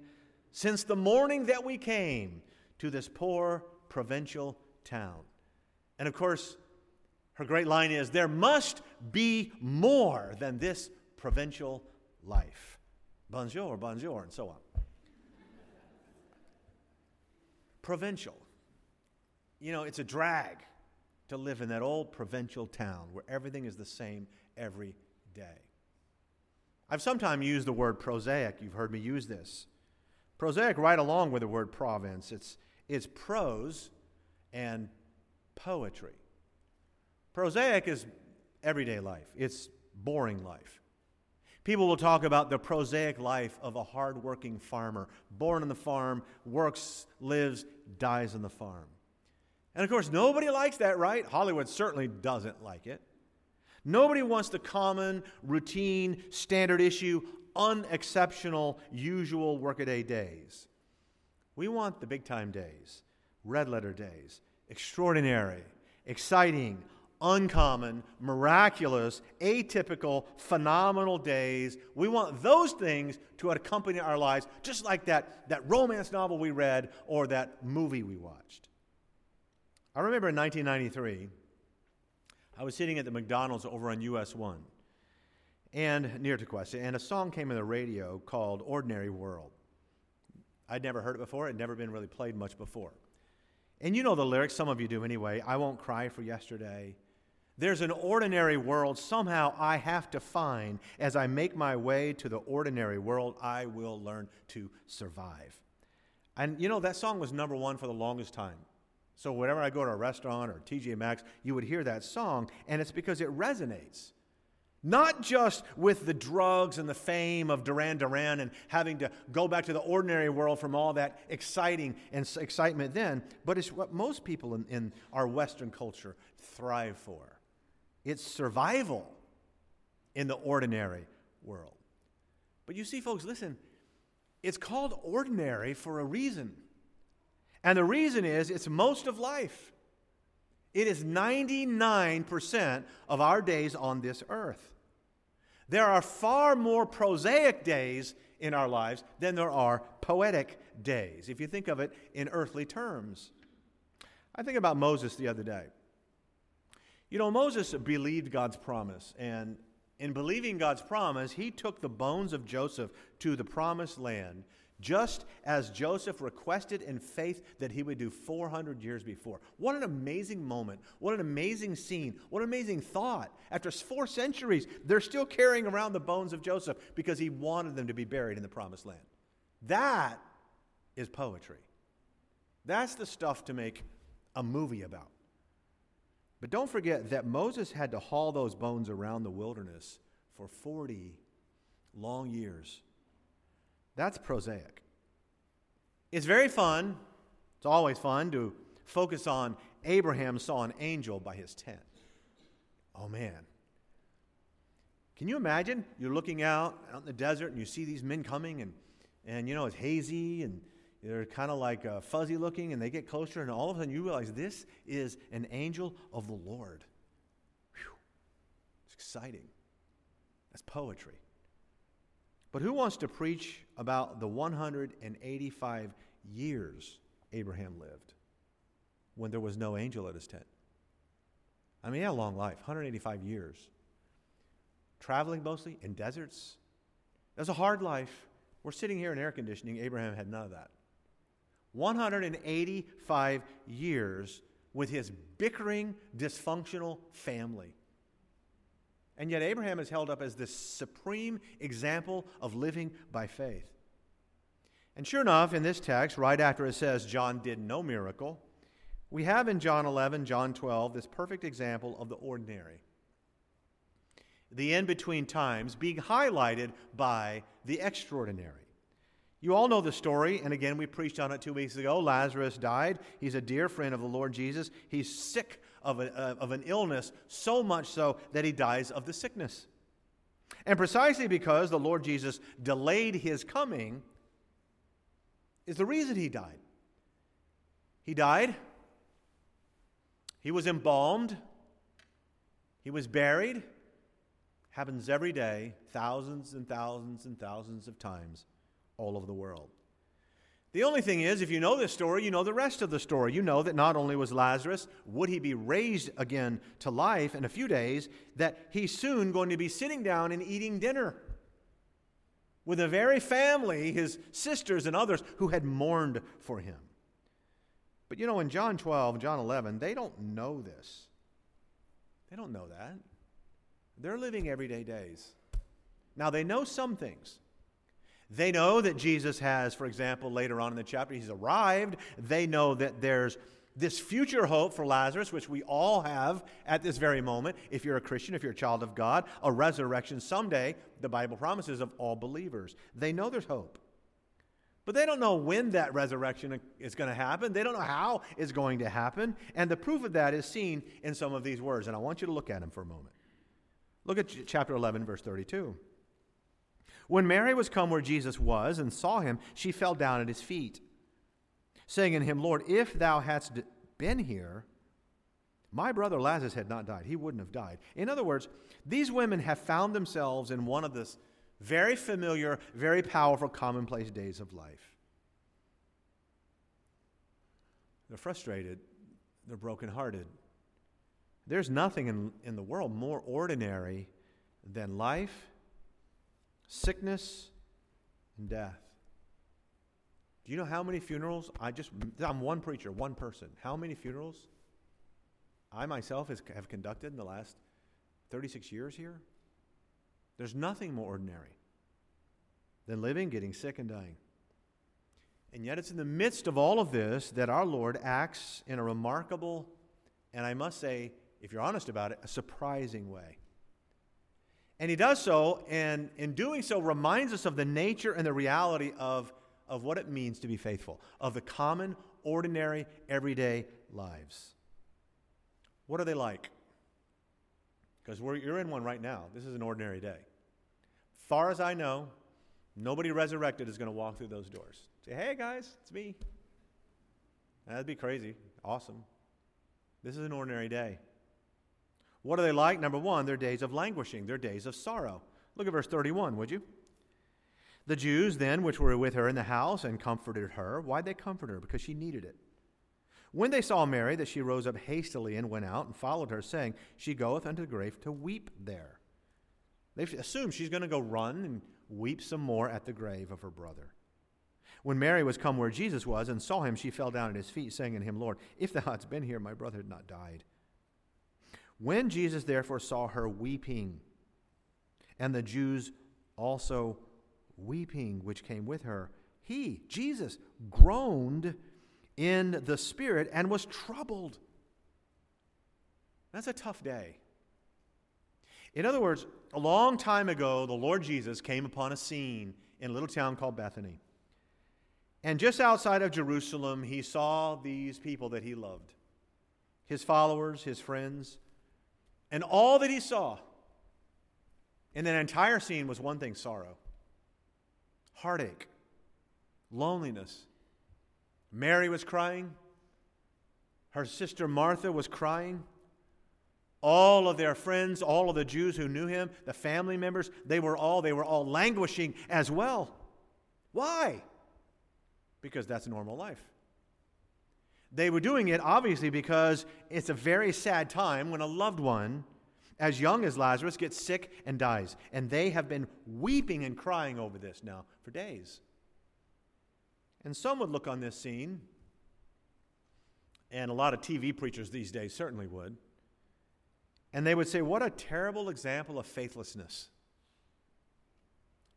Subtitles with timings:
[0.50, 2.42] Since the morning that we came
[2.80, 5.20] to this poor provincial town.
[6.00, 6.56] And of course,
[7.34, 8.82] her great line is there must
[9.12, 11.84] be more than this provincial
[12.24, 12.80] life.
[13.30, 14.56] Bonjour, bonjour, and so on.
[17.86, 18.34] Provincial.
[19.60, 20.56] You know, it's a drag
[21.28, 24.92] to live in that old provincial town where everything is the same every
[25.36, 25.62] day.
[26.90, 28.56] I've sometimes used the word prosaic.
[28.60, 29.68] You've heard me use this.
[30.36, 32.32] Prosaic right along with the word province.
[32.32, 32.56] It's,
[32.88, 33.90] it's prose
[34.52, 34.88] and
[35.54, 36.18] poetry.
[37.34, 38.04] Prosaic is
[38.64, 40.82] everyday life, it's boring life.
[41.62, 46.22] People will talk about the prosaic life of a hardworking farmer, born on the farm,
[46.44, 47.64] works, lives,
[47.98, 48.86] dies on the farm.
[49.74, 51.24] And of course, nobody likes that, right?
[51.26, 53.00] Hollywood certainly doesn't like it.
[53.84, 57.22] Nobody wants the common, routine, standard issue,
[57.54, 60.66] unexceptional, usual workaday days.
[61.54, 63.02] We want the big time days,
[63.44, 65.62] red letter days, extraordinary,
[66.04, 66.82] exciting,
[67.20, 71.76] uncommon, miraculous, atypical, phenomenal days.
[71.94, 76.50] We want those things to accompany our lives, just like that, that romance novel we
[76.50, 78.68] read or that movie we watched.
[79.94, 81.28] I remember in 1993,
[82.58, 84.58] I was sitting at the McDonald's over on US 1
[85.72, 89.52] and near Tequesta, and a song came on the radio called Ordinary World.
[90.68, 92.92] I'd never heard it before, it had never been really played much before.
[93.80, 95.42] And you know the lyrics, some of you do anyway.
[95.46, 96.96] I won't cry for yesterday.
[97.58, 100.78] There's an ordinary world somehow I have to find.
[100.98, 105.58] As I make my way to the ordinary world, I will learn to survive.
[106.36, 108.58] And you know, that song was number one for the longest time.
[109.14, 112.50] So whenever I go to a restaurant or TJ Maxx, you would hear that song,
[112.68, 114.10] and it's because it resonates.
[114.82, 119.48] Not just with the drugs and the fame of Duran Duran and having to go
[119.48, 123.94] back to the ordinary world from all that exciting and excitement then, but it's what
[123.94, 127.35] most people in, in our Western culture thrive for.
[128.06, 129.04] It's survival
[130.14, 131.06] in the ordinary
[131.42, 131.74] world.
[132.64, 133.56] But you see, folks, listen,
[134.44, 136.52] it's called ordinary for a reason.
[137.64, 139.72] And the reason is it's most of life.
[140.72, 144.70] It is 99% of our days on this earth.
[145.68, 151.40] There are far more prosaic days in our lives than there are poetic days, if
[151.40, 153.32] you think of it in earthly terms.
[154.32, 155.64] I think about Moses the other day.
[157.10, 159.56] You know, Moses believed God's promise, and
[159.98, 164.44] in believing God's promise, he took the bones of Joseph to the promised land
[164.80, 169.40] just as Joseph requested in faith that he would do 400 years before.
[169.56, 170.80] What an amazing moment.
[170.98, 172.16] What an amazing scene.
[172.30, 173.32] What an amazing thought.
[173.50, 177.86] After four centuries, they're still carrying around the bones of Joseph because he wanted them
[177.86, 179.00] to be buried in the promised land.
[179.62, 180.20] That
[180.94, 181.58] is poetry.
[182.66, 183.82] That's the stuff to make
[184.34, 185.08] a movie about.
[186.40, 189.98] But don't forget that Moses had to haul those bones around the wilderness
[190.36, 191.14] for 40
[191.94, 192.82] long years.
[193.96, 194.82] That's prosaic.
[196.12, 196.96] It's very fun,
[197.56, 198.52] it's always fun to
[198.84, 201.78] focus on Abraham saw an angel by his tent.
[202.94, 203.46] Oh man.
[205.16, 205.84] Can you imagine?
[205.98, 208.72] You're looking out out in the desert and you see these men coming and
[209.26, 210.60] and you know it's hazy and
[211.02, 213.80] they're kind of like uh, fuzzy looking and they get closer and all of a
[213.80, 216.84] sudden you realize this is an angel of the Lord.
[217.74, 217.92] Whew.
[218.86, 219.48] It's exciting.
[220.52, 221.20] That's poetry.
[222.52, 225.94] But who wants to preach about the 185
[226.32, 226.98] years
[227.32, 228.14] Abraham lived
[229.14, 230.46] when there was no angel at his tent?
[231.84, 233.56] I mean, he had a long life 185 years.
[234.98, 236.56] Traveling mostly in deserts.
[237.36, 238.26] Was a hard life.
[238.62, 239.78] We're sitting here in air conditioning.
[239.78, 240.70] Abraham had none of that.
[241.76, 244.42] 185 years
[244.72, 247.72] with his bickering, dysfunctional family.
[249.18, 253.72] And yet, Abraham is held up as the supreme example of living by faith.
[254.96, 258.40] And sure enough, in this text, right after it says John did no miracle,
[259.10, 262.78] we have in John 11, John 12, this perfect example of the ordinary.
[264.50, 268.65] The in between times being highlighted by the extraordinary.
[269.40, 272.00] You all know the story, and again, we preached on it two weeks ago.
[272.00, 272.98] Lazarus died.
[273.20, 274.70] He's a dear friend of the Lord Jesus.
[274.88, 279.04] He's sick of, a, uh, of an illness, so much so that he dies of
[279.04, 279.66] the sickness.
[280.64, 284.02] And precisely because the Lord Jesus delayed his coming,
[285.66, 286.58] is the reason he died.
[288.04, 288.54] He died,
[290.42, 291.36] he was embalmed,
[292.82, 293.62] he was buried.
[294.70, 298.44] Happens every day, thousands and thousands and thousands of times
[298.98, 299.68] all over the world.
[300.72, 303.00] The only thing is, if you know this story, you know the rest of the
[303.00, 303.32] story.
[303.32, 307.46] You know that not only was Lazarus, would he be raised again to life in
[307.46, 311.14] a few days, that he's soon going to be sitting down and eating dinner
[312.66, 316.76] with a very family, his sisters and others, who had mourned for him.
[318.08, 321.06] But you know, in John 12, John 11, they don't know this.
[322.28, 322.96] They don't know that.
[323.98, 325.32] They're living everyday days.
[326.16, 327.38] Now, they know some things.
[328.30, 331.96] They know that Jesus has, for example, later on in the chapter, he's arrived.
[332.18, 333.38] They know that there's
[333.76, 337.56] this future hope for Lazarus, which we all have at this very moment.
[337.70, 341.36] If you're a Christian, if you're a child of God, a resurrection someday, the Bible
[341.36, 342.74] promises of all believers.
[342.94, 343.78] They know there's hope.
[344.86, 347.52] But they don't know when that resurrection is going to happen.
[347.52, 349.36] They don't know how it's going to happen.
[349.56, 351.88] And the proof of that is seen in some of these words.
[351.88, 353.10] And I want you to look at them for a moment.
[354.04, 355.76] Look at chapter 11, verse 32.
[357.08, 360.40] When Mary was come where Jesus was and saw him, she fell down at his
[360.40, 360.80] feet,
[361.86, 363.52] saying unto him, Lord, if thou hadst
[363.98, 364.64] been here,
[365.72, 367.06] my brother Lazarus had not died.
[367.06, 367.78] He wouldn't have died.
[367.94, 368.48] In other words,
[368.84, 371.08] these women have found themselves in one of the
[371.60, 374.92] very familiar, very powerful, commonplace days of life.
[378.08, 378.78] They're frustrated,
[379.46, 380.26] they're brokenhearted.
[381.46, 384.08] There's nothing in, in the world more ordinary
[384.64, 385.46] than life
[386.66, 387.50] sickness,
[388.38, 388.78] and death.
[390.44, 391.50] Do you know how many funerals?
[391.60, 393.48] I just, I'm one preacher, one person.
[393.62, 394.36] How many funerals
[395.72, 397.56] I myself has, have conducted in the last
[398.30, 399.20] 36 years here?
[400.38, 401.56] There's nothing more ordinary
[402.86, 404.16] than living, getting sick, and dying.
[405.52, 408.78] And yet, it's in the midst of all of this that our Lord acts in
[408.78, 409.66] a remarkable,
[410.34, 413.38] and I must say, if you're honest about it, a surprising way.
[414.78, 418.32] And he does so, and in doing so, reminds us of the nature and the
[418.32, 419.32] reality of,
[419.68, 424.54] of what it means to be faithful, of the common, ordinary, everyday lives.
[425.86, 426.50] What are they like?
[428.04, 429.24] Because you're in one right now.
[429.34, 430.18] This is an ordinary day.
[431.26, 432.08] Far as I know,
[432.76, 434.76] nobody resurrected is going to walk through those doors.
[435.04, 436.14] Say, hey guys, it's me.
[437.66, 438.34] That'd be crazy.
[438.64, 439.04] Awesome.
[440.04, 440.98] This is an ordinary day.
[442.26, 442.80] What are they like?
[442.80, 445.22] Number one, they're days of languishing, they're days of sorrow.
[445.54, 446.60] Look at verse 31, would you?
[447.86, 451.14] The Jews then, which were with her in the house and comforted her, why'd they
[451.14, 451.60] comfort her?
[451.60, 452.34] Because she needed it.
[453.30, 456.42] When they saw Mary, that she rose up hastily and went out and followed her,
[456.42, 458.98] saying, She goeth unto the grave to weep there.
[459.94, 463.42] They assume she's going to go run and weep some more at the grave of
[463.42, 463.92] her brother.
[464.82, 467.50] When Mary was come where Jesus was and saw him, she fell down at his
[467.50, 470.42] feet, saying unto him, Lord, if thou hadst been here, my brother had not died.
[471.78, 474.00] When Jesus therefore saw her weeping,
[475.18, 475.92] and the Jews
[476.36, 476.98] also
[477.56, 479.10] weeping which came with her,
[479.42, 480.38] he, Jesus,
[480.70, 481.54] groaned
[482.16, 484.38] in the spirit and was troubled.
[486.32, 487.18] That's a tough day.
[488.74, 492.90] In other words, a long time ago, the Lord Jesus came upon a scene in
[492.90, 494.00] a little town called Bethany.
[495.22, 498.92] And just outside of Jerusalem, he saw these people that he loved
[499.86, 501.38] his followers, his friends.
[502.30, 503.38] And all that he saw
[504.94, 506.76] in that entire scene was one thing sorrow,
[508.14, 508.66] heartache,
[509.70, 510.46] loneliness.
[511.52, 512.52] Mary was crying,
[513.90, 515.64] her sister Martha was crying.
[516.82, 520.60] All of their friends, all of the Jews who knew him, the family members, they
[520.60, 522.90] were all they were all languishing as well.
[523.72, 524.22] Why?
[525.40, 526.42] Because that's normal life.
[527.92, 532.24] They were doing it obviously because it's a very sad time when a loved one,
[532.78, 534.96] as young as Lazarus, gets sick and dies.
[535.12, 538.60] And they have been weeping and crying over this now for days.
[540.24, 541.60] And some would look on this scene,
[543.50, 545.76] and a lot of TV preachers these days certainly would,
[547.12, 549.88] and they would say, What a terrible example of faithlessness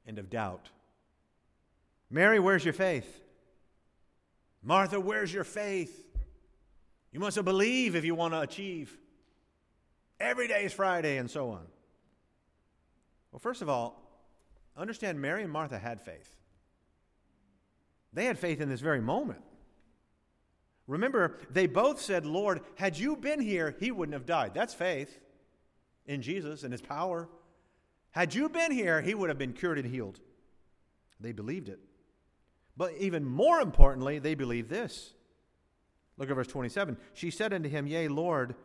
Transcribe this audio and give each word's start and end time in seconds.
and 0.06 0.18
of 0.18 0.30
doubt. 0.30 0.70
Mary, 2.10 2.40
where's 2.40 2.66
your 2.66 2.74
faith? 2.74 3.22
Martha, 4.62 5.00
where's 5.00 5.34
your 5.34 5.44
faith? 5.44 6.06
You 7.12 7.20
must 7.20 7.44
believe 7.44 7.96
if 7.96 8.06
you 8.06 8.16
want 8.16 8.34
to 8.34 8.42
achieve. 8.42 8.96
Every 10.20 10.48
day 10.48 10.66
is 10.66 10.74
Friday, 10.74 11.18
and 11.18 11.30
so 11.30 11.52
on. 11.52 11.66
Well, 13.32 13.40
first 13.40 13.62
of 13.62 13.70
all, 13.70 14.02
understand 14.76 15.20
Mary 15.22 15.44
and 15.44 15.52
Martha 15.52 15.80
had 15.80 16.02
faith. 16.02 16.36
They 18.12 18.26
had 18.26 18.38
faith 18.38 18.60
in 18.60 18.70
this 18.70 18.82
very 18.82 19.02
moment. 19.02 19.42
Remember, 20.88 21.38
they 21.52 21.68
both 21.68 22.02
said, 22.02 22.26
Lord, 22.26 22.62
had 22.76 22.98
you 22.98 23.16
been 23.16 23.40
here, 23.40 23.76
he 23.80 23.92
wouldn't 23.92 24.14
have 24.14 24.26
died. 24.26 24.54
That's 24.54 24.74
faith 24.74 25.20
in 26.08 26.22
Jesus 26.22 26.64
and 26.64 26.72
his 26.72 26.82
power. 26.82 27.30
Had 28.12 28.34
you 28.34 28.50
been 28.50 28.72
here, 28.72 29.00
he 29.00 29.14
would 29.14 29.30
have 29.30 29.38
been 29.38 29.54
cured 29.54 29.78
and 29.78 29.88
healed. 29.88 30.20
They 31.20 31.32
believed 31.32 31.70
it. 31.70 31.80
But 32.80 32.94
even 32.98 33.26
more 33.26 33.60
importantly, 33.60 34.20
they 34.20 34.36
believe 34.36 34.70
this. 34.70 35.14
Look 36.18 36.30
at 36.30 36.36
verse 36.36 36.48
27. 36.48 36.96
She 37.14 37.30
said 37.30 37.54
unto 37.54 37.68
him, 37.68 37.86
Yea, 37.86 38.08
Lord, 38.08 38.56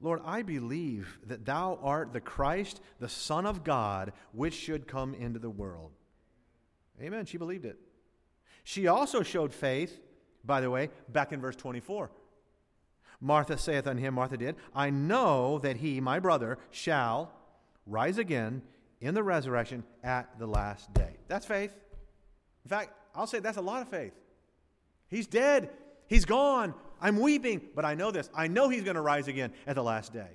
Lord, 0.00 0.20
I 0.24 0.42
believe 0.42 1.20
that 1.24 1.44
thou 1.44 1.78
art 1.80 2.12
the 2.12 2.20
Christ, 2.20 2.80
the 2.98 3.08
Son 3.08 3.46
of 3.46 3.62
God, 3.62 4.12
which 4.32 4.54
should 4.54 4.88
come 4.88 5.14
into 5.14 5.38
the 5.38 5.48
world. 5.48 5.92
Amen. 7.00 7.24
She 7.24 7.38
believed 7.38 7.64
it. 7.64 7.78
She 8.64 8.88
also 8.88 9.22
showed 9.22 9.54
faith, 9.54 10.00
by 10.44 10.60
the 10.60 10.68
way, 10.68 10.90
back 11.08 11.32
in 11.32 11.40
verse 11.40 11.54
24. 11.54 12.10
Martha 13.20 13.56
saith 13.56 13.86
unto 13.86 14.02
him, 14.02 14.14
Martha 14.14 14.36
did, 14.36 14.56
I 14.74 14.90
know 14.90 15.60
that 15.60 15.76
he, 15.76 16.00
my 16.00 16.18
brother, 16.18 16.58
shall 16.72 17.30
rise 17.86 18.18
again 18.18 18.60
in 19.00 19.14
the 19.14 19.22
resurrection 19.22 19.84
at 20.02 20.36
the 20.40 20.48
last 20.48 20.92
day. 20.94 21.18
That's 21.28 21.46
faith. 21.46 21.70
In 22.64 22.68
fact, 22.68 22.92
I'll 23.14 23.26
say 23.26 23.38
that's 23.38 23.56
a 23.56 23.62
lot 23.62 23.82
of 23.82 23.88
faith. 23.88 24.12
He's 25.08 25.26
dead. 25.26 25.70
He's 26.06 26.24
gone. 26.24 26.74
I'm 27.00 27.20
weeping, 27.20 27.60
but 27.74 27.84
I 27.84 27.94
know 27.94 28.10
this. 28.10 28.28
I 28.34 28.48
know 28.48 28.68
he's 28.68 28.82
going 28.82 28.96
to 28.96 29.00
rise 29.00 29.28
again 29.28 29.52
at 29.66 29.74
the 29.74 29.82
last 29.82 30.12
day. 30.12 30.28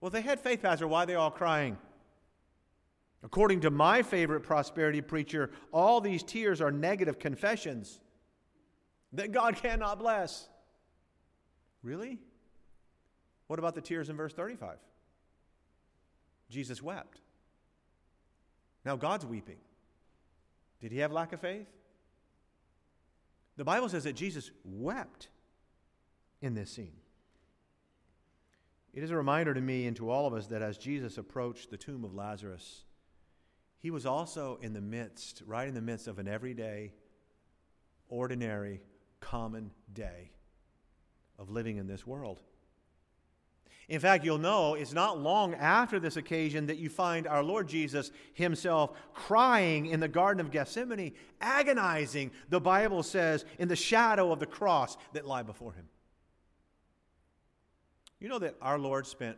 Well, 0.00 0.10
they 0.10 0.22
had 0.22 0.40
faith, 0.40 0.62
Pastor. 0.62 0.88
Why 0.88 1.04
are 1.04 1.06
they 1.06 1.14
all 1.14 1.30
crying? 1.30 1.76
According 3.22 3.60
to 3.60 3.70
my 3.70 4.02
favorite 4.02 4.40
prosperity 4.40 5.00
preacher, 5.00 5.50
all 5.72 6.00
these 6.00 6.22
tears 6.22 6.60
are 6.60 6.72
negative 6.72 7.18
confessions 7.18 8.00
that 9.12 9.30
God 9.30 9.56
cannot 9.56 9.98
bless. 9.98 10.48
Really? 11.82 12.18
What 13.46 13.58
about 13.58 13.74
the 13.74 13.80
tears 13.80 14.08
in 14.08 14.16
verse 14.16 14.32
35? 14.32 14.78
Jesus 16.50 16.82
wept. 16.82 17.20
Now 18.84 18.96
God's 18.96 19.24
weeping. 19.24 19.58
Did 20.82 20.92
he 20.92 20.98
have 20.98 21.12
lack 21.12 21.32
of 21.32 21.40
faith? 21.40 21.68
The 23.56 23.64
Bible 23.64 23.88
says 23.88 24.04
that 24.04 24.14
Jesus 24.14 24.50
wept 24.64 25.28
in 26.40 26.54
this 26.54 26.70
scene. 26.70 26.96
It 28.92 29.02
is 29.02 29.10
a 29.10 29.16
reminder 29.16 29.54
to 29.54 29.60
me 29.60 29.86
and 29.86 29.96
to 29.96 30.10
all 30.10 30.26
of 30.26 30.34
us 30.34 30.48
that 30.48 30.60
as 30.60 30.76
Jesus 30.76 31.16
approached 31.16 31.70
the 31.70 31.76
tomb 31.76 32.04
of 32.04 32.14
Lazarus, 32.14 32.84
he 33.78 33.90
was 33.90 34.04
also 34.04 34.58
in 34.60 34.74
the 34.74 34.80
midst, 34.80 35.42
right 35.46 35.68
in 35.68 35.74
the 35.74 35.80
midst 35.80 36.08
of 36.08 36.18
an 36.18 36.28
everyday, 36.28 36.92
ordinary, 38.08 38.80
common 39.20 39.70
day 39.92 40.32
of 41.38 41.48
living 41.48 41.76
in 41.76 41.86
this 41.86 42.06
world. 42.06 42.42
In 43.88 44.00
fact, 44.00 44.24
you'll 44.24 44.38
know 44.38 44.74
it's 44.74 44.92
not 44.92 45.20
long 45.20 45.54
after 45.54 45.98
this 45.98 46.16
occasion 46.16 46.66
that 46.66 46.78
you 46.78 46.88
find 46.88 47.26
our 47.26 47.42
Lord 47.42 47.68
Jesus 47.68 48.10
himself 48.32 48.92
crying 49.12 49.86
in 49.86 50.00
the 50.00 50.08
Garden 50.08 50.40
of 50.40 50.50
Gethsemane, 50.50 51.12
agonizing, 51.40 52.30
the 52.48 52.60
Bible 52.60 53.02
says, 53.02 53.44
in 53.58 53.68
the 53.68 53.76
shadow 53.76 54.32
of 54.32 54.38
the 54.38 54.46
cross 54.46 54.96
that 55.12 55.26
lie 55.26 55.42
before 55.42 55.72
him. 55.72 55.88
You 58.20 58.28
know 58.28 58.38
that 58.38 58.54
our 58.62 58.78
Lord 58.78 59.06
spent 59.06 59.36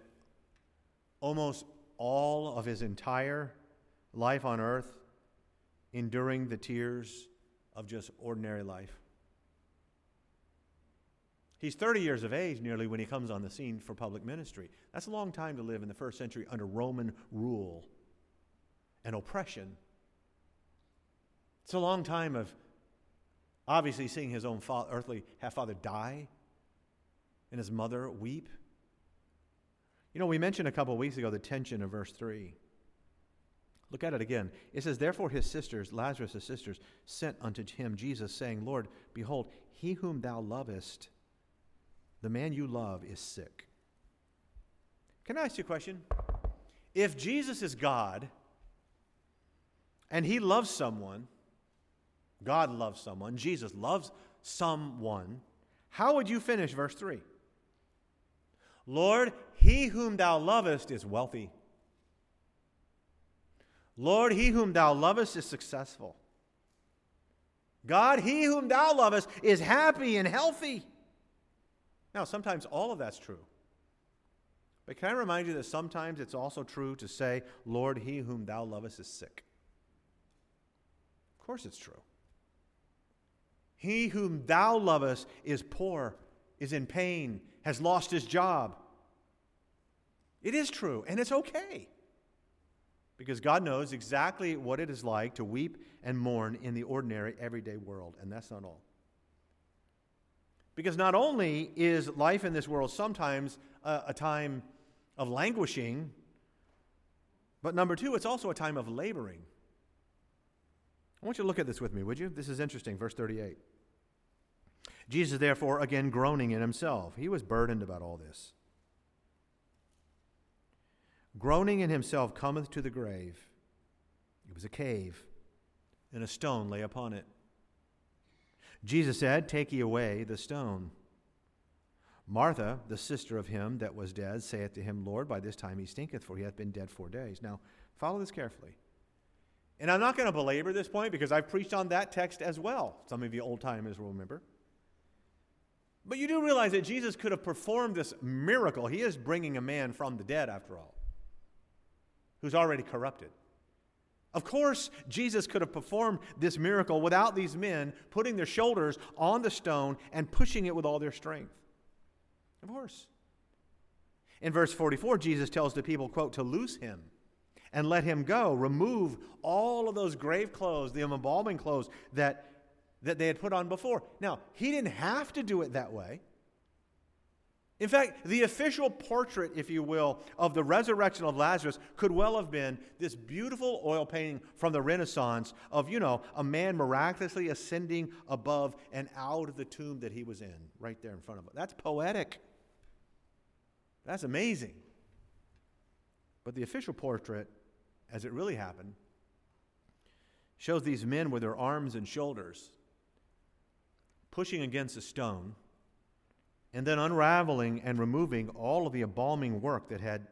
almost 1.20 1.64
all 1.96 2.56
of 2.58 2.66
his 2.66 2.82
entire 2.82 3.54
life 4.12 4.44
on 4.44 4.60
earth 4.60 4.92
enduring 5.94 6.48
the 6.48 6.56
tears 6.56 7.28
of 7.74 7.86
just 7.86 8.10
ordinary 8.18 8.62
life. 8.62 8.92
He's 11.64 11.74
30 11.74 12.02
years 12.02 12.24
of 12.24 12.34
age 12.34 12.60
nearly 12.60 12.86
when 12.86 13.00
he 13.00 13.06
comes 13.06 13.30
on 13.30 13.40
the 13.40 13.48
scene 13.48 13.80
for 13.80 13.94
public 13.94 14.22
ministry. 14.22 14.68
That's 14.92 15.06
a 15.06 15.10
long 15.10 15.32
time 15.32 15.56
to 15.56 15.62
live 15.62 15.80
in 15.80 15.88
the 15.88 15.94
first 15.94 16.18
century 16.18 16.44
under 16.50 16.66
Roman 16.66 17.10
rule 17.32 17.86
and 19.02 19.16
oppression. 19.16 19.78
It's 21.64 21.72
a 21.72 21.78
long 21.78 22.02
time 22.02 22.36
of 22.36 22.52
obviously 23.66 24.08
seeing 24.08 24.28
his 24.28 24.44
own 24.44 24.60
father, 24.60 24.90
earthly 24.92 25.22
half 25.38 25.54
father 25.54 25.72
die 25.72 26.28
and 27.50 27.58
his 27.58 27.70
mother 27.70 28.10
weep. 28.10 28.50
You 30.12 30.18
know, 30.18 30.26
we 30.26 30.36
mentioned 30.36 30.68
a 30.68 30.72
couple 30.72 30.92
of 30.92 31.00
weeks 31.00 31.16
ago 31.16 31.30
the 31.30 31.38
tension 31.38 31.80
of 31.80 31.90
verse 31.90 32.12
3. 32.12 32.52
Look 33.90 34.04
at 34.04 34.12
it 34.12 34.20
again. 34.20 34.50
It 34.74 34.82
says, 34.82 34.98
Therefore 34.98 35.30
his 35.30 35.46
sisters, 35.46 35.94
Lazarus' 35.94 36.44
sisters, 36.44 36.78
sent 37.06 37.38
unto 37.40 37.64
him 37.64 37.96
Jesus, 37.96 38.34
saying, 38.34 38.66
Lord, 38.66 38.88
behold, 39.14 39.48
he 39.72 39.94
whom 39.94 40.20
thou 40.20 40.40
lovest, 40.40 41.08
the 42.24 42.30
man 42.30 42.54
you 42.54 42.66
love, 42.66 43.04
is 43.04 43.20
sick. 43.20 43.66
Can 45.26 45.36
I 45.36 45.42
ask 45.42 45.58
you 45.58 45.62
a 45.62 45.66
question? 45.66 46.00
If 46.94 47.18
Jesus 47.18 47.60
is 47.60 47.74
God 47.74 48.26
and 50.10 50.24
he 50.24 50.38
loves 50.38 50.70
someone, 50.70 51.28
God 52.42 52.70
loves 52.70 52.98
someone, 52.98 53.36
Jesus 53.36 53.74
loves 53.74 54.10
someone, 54.40 55.42
how 55.90 56.14
would 56.14 56.30
you 56.30 56.40
finish 56.40 56.72
verse 56.72 56.94
3? 56.94 57.20
Lord, 58.86 59.34
he 59.56 59.88
whom 59.88 60.16
thou 60.16 60.38
lovest 60.38 60.90
is 60.90 61.04
wealthy. 61.04 61.50
Lord, 63.98 64.32
he 64.32 64.48
whom 64.48 64.72
thou 64.72 64.94
lovest 64.94 65.36
is 65.36 65.44
successful. 65.44 66.16
God, 67.86 68.20
he 68.20 68.44
whom 68.44 68.68
thou 68.68 68.96
lovest 68.96 69.28
is 69.42 69.60
happy 69.60 70.16
and 70.16 70.26
healthy. 70.26 70.86
Now, 72.14 72.24
sometimes 72.24 72.64
all 72.66 72.92
of 72.92 72.98
that's 72.98 73.18
true. 73.18 73.40
But 74.86 74.96
can 74.96 75.08
I 75.08 75.12
remind 75.12 75.48
you 75.48 75.54
that 75.54 75.64
sometimes 75.64 76.20
it's 76.20 76.34
also 76.34 76.62
true 76.62 76.94
to 76.96 77.08
say, 77.08 77.42
Lord, 77.64 77.98
he 77.98 78.18
whom 78.18 78.44
thou 78.44 78.64
lovest 78.64 79.00
is 79.00 79.06
sick? 79.06 79.44
Of 81.38 81.46
course 81.46 81.64
it's 81.64 81.78
true. 81.78 82.00
He 83.76 84.08
whom 84.08 84.44
thou 84.46 84.76
lovest 84.76 85.26
is 85.42 85.62
poor, 85.62 86.16
is 86.58 86.72
in 86.72 86.86
pain, 86.86 87.40
has 87.62 87.80
lost 87.80 88.10
his 88.10 88.24
job. 88.24 88.76
It 90.42 90.54
is 90.54 90.70
true, 90.70 91.04
and 91.08 91.18
it's 91.18 91.32
okay. 91.32 91.88
Because 93.16 93.40
God 93.40 93.62
knows 93.62 93.92
exactly 93.92 94.56
what 94.56 94.80
it 94.80 94.90
is 94.90 95.02
like 95.02 95.34
to 95.34 95.44
weep 95.44 95.78
and 96.02 96.18
mourn 96.18 96.58
in 96.62 96.74
the 96.74 96.82
ordinary, 96.82 97.34
everyday 97.40 97.76
world, 97.76 98.16
and 98.20 98.30
that's 98.30 98.50
not 98.50 98.64
all. 98.64 98.82
Because 100.74 100.96
not 100.96 101.14
only 101.14 101.70
is 101.76 102.08
life 102.08 102.44
in 102.44 102.52
this 102.52 102.66
world 102.66 102.90
sometimes 102.90 103.58
a, 103.84 104.02
a 104.08 104.14
time 104.14 104.62
of 105.16 105.28
languishing, 105.28 106.10
but 107.62 107.74
number 107.74 107.96
two, 107.96 108.14
it's 108.14 108.26
also 108.26 108.50
a 108.50 108.54
time 108.54 108.76
of 108.76 108.88
laboring. 108.88 109.40
I 111.22 111.26
want 111.26 111.38
you 111.38 111.44
to 111.44 111.48
look 111.48 111.58
at 111.58 111.66
this 111.66 111.80
with 111.80 111.94
me, 111.94 112.02
would 112.02 112.18
you? 112.18 112.28
This 112.28 112.48
is 112.48 112.60
interesting. 112.60 112.98
Verse 112.98 113.14
38. 113.14 113.56
Jesus, 115.08 115.38
therefore, 115.38 115.80
again 115.80 116.10
groaning 116.10 116.50
in 116.50 116.60
himself, 116.60 117.14
he 117.16 117.28
was 117.28 117.42
burdened 117.42 117.82
about 117.82 118.02
all 118.02 118.16
this. 118.16 118.52
Groaning 121.38 121.80
in 121.80 121.90
himself, 121.90 122.34
cometh 122.34 122.70
to 122.70 122.82
the 122.82 122.90
grave. 122.90 123.48
It 124.48 124.54
was 124.54 124.64
a 124.64 124.68
cave, 124.68 125.24
and 126.12 126.22
a 126.22 126.26
stone 126.26 126.70
lay 126.70 126.82
upon 126.82 127.12
it. 127.12 127.24
Jesus 128.84 129.18
said, 129.18 129.48
Take 129.48 129.72
ye 129.72 129.80
away 129.80 130.24
the 130.24 130.36
stone. 130.36 130.90
Martha, 132.26 132.80
the 132.88 132.96
sister 132.96 133.36
of 133.36 133.48
him 133.48 133.78
that 133.78 133.94
was 133.94 134.12
dead, 134.12 134.42
saith 134.42 134.74
to 134.74 134.82
him, 134.82 135.04
Lord, 135.04 135.28
by 135.28 135.40
this 135.40 135.56
time 135.56 135.78
he 135.78 135.86
stinketh, 135.86 136.24
for 136.24 136.36
he 136.36 136.42
hath 136.42 136.56
been 136.56 136.70
dead 136.70 136.90
four 136.90 137.08
days. 137.08 137.42
Now, 137.42 137.60
follow 137.96 138.18
this 138.18 138.30
carefully. 138.30 138.76
And 139.80 139.90
I'm 139.90 140.00
not 140.00 140.16
going 140.16 140.26
to 140.26 140.32
belabor 140.32 140.72
this 140.72 140.88
point 140.88 141.12
because 141.12 141.32
I've 141.32 141.48
preached 141.48 141.74
on 141.74 141.88
that 141.88 142.12
text 142.12 142.40
as 142.40 142.58
well. 142.58 142.96
Some 143.08 143.22
of 143.22 143.34
you 143.34 143.42
old 143.42 143.60
timers 143.60 143.98
will 143.98 144.08
remember. 144.08 144.42
But 146.06 146.18
you 146.18 146.28
do 146.28 146.42
realize 146.42 146.72
that 146.72 146.82
Jesus 146.82 147.16
could 147.16 147.32
have 147.32 147.42
performed 147.42 147.94
this 147.94 148.14
miracle. 148.22 148.86
He 148.86 149.00
is 149.00 149.16
bringing 149.16 149.56
a 149.56 149.60
man 149.60 149.92
from 149.92 150.16
the 150.16 150.24
dead, 150.24 150.48
after 150.48 150.76
all, 150.76 150.94
who's 152.40 152.54
already 152.54 152.82
corrupted. 152.82 153.30
Of 154.34 154.44
course, 154.44 154.90
Jesus 155.08 155.46
could 155.46 155.62
have 155.62 155.72
performed 155.72 156.18
this 156.36 156.58
miracle 156.58 157.00
without 157.00 157.36
these 157.36 157.56
men 157.56 157.92
putting 158.10 158.36
their 158.36 158.46
shoulders 158.46 158.98
on 159.16 159.42
the 159.42 159.50
stone 159.50 159.96
and 160.12 160.30
pushing 160.30 160.66
it 160.66 160.74
with 160.74 160.84
all 160.84 160.98
their 160.98 161.12
strength. 161.12 161.54
Of 162.62 162.68
course. 162.68 163.06
In 164.42 164.52
verse 164.52 164.72
44, 164.72 165.18
Jesus 165.18 165.48
tells 165.48 165.72
the 165.72 165.82
people, 165.82 166.08
quote, 166.08 166.32
to 166.34 166.42
loose 166.42 166.76
him 166.76 167.00
and 167.72 167.88
let 167.88 168.04
him 168.04 168.24
go. 168.24 168.52
Remove 168.52 169.18
all 169.42 169.88
of 169.88 169.94
those 169.94 170.16
grave 170.16 170.52
clothes, 170.52 170.92
the 170.92 171.02
embalming 171.02 171.56
clothes 171.56 171.88
that, 172.12 172.50
that 173.02 173.18
they 173.18 173.28
had 173.28 173.40
put 173.40 173.52
on 173.52 173.68
before. 173.68 174.02
Now, 174.20 174.40
he 174.54 174.72
didn't 174.72 174.92
have 174.92 175.32
to 175.34 175.42
do 175.44 175.62
it 175.62 175.74
that 175.74 175.92
way. 175.92 176.20
In 177.80 177.88
fact, 177.88 178.24
the 178.24 178.42
official 178.42 178.88
portrait, 178.88 179.50
if 179.56 179.68
you 179.68 179.82
will, 179.82 180.20
of 180.38 180.54
the 180.54 180.62
resurrection 180.62 181.24
of 181.24 181.36
Lazarus 181.36 181.80
could 181.96 182.12
well 182.12 182.36
have 182.36 182.50
been 182.50 182.78
this 183.00 183.16
beautiful 183.16 183.82
oil 183.84 184.06
painting 184.06 184.40
from 184.56 184.72
the 184.72 184.80
Renaissance 184.80 185.54
of, 185.72 185.88
you 185.88 185.98
know, 185.98 186.22
a 186.36 186.44
man 186.44 186.76
miraculously 186.76 187.48
ascending 187.48 188.12
above 188.28 188.76
and 188.92 189.08
out 189.16 189.48
of 189.48 189.56
the 189.56 189.64
tomb 189.64 189.98
that 190.00 190.12
he 190.12 190.22
was 190.22 190.40
in, 190.40 190.54
right 190.78 191.02
there 191.02 191.12
in 191.12 191.20
front 191.20 191.40
of 191.40 191.44
him. 191.44 191.50
That's 191.52 191.74
poetic. 191.74 192.38
That's 194.06 194.22
amazing. 194.22 194.74
But 196.44 196.54
the 196.54 196.62
official 196.62 196.94
portrait, 196.94 197.48
as 198.12 198.24
it 198.24 198.32
really 198.32 198.54
happened, 198.54 198.94
shows 200.58 200.84
these 200.84 201.04
men 201.04 201.30
with 201.30 201.42
their 201.42 201.56
arms 201.56 201.96
and 201.96 202.06
shoulders 202.06 202.70
pushing 204.30 204.62
against 204.62 204.96
a 204.96 205.00
stone 205.00 205.56
and 206.74 206.84
then 206.84 206.98
unraveling 206.98 207.80
and 207.84 207.98
removing 207.98 208.50
all 208.50 208.86
of 208.86 208.92
the 208.92 209.02
embalming 209.02 209.60
work 209.62 209.88
that 209.88 210.00
had 210.00 210.26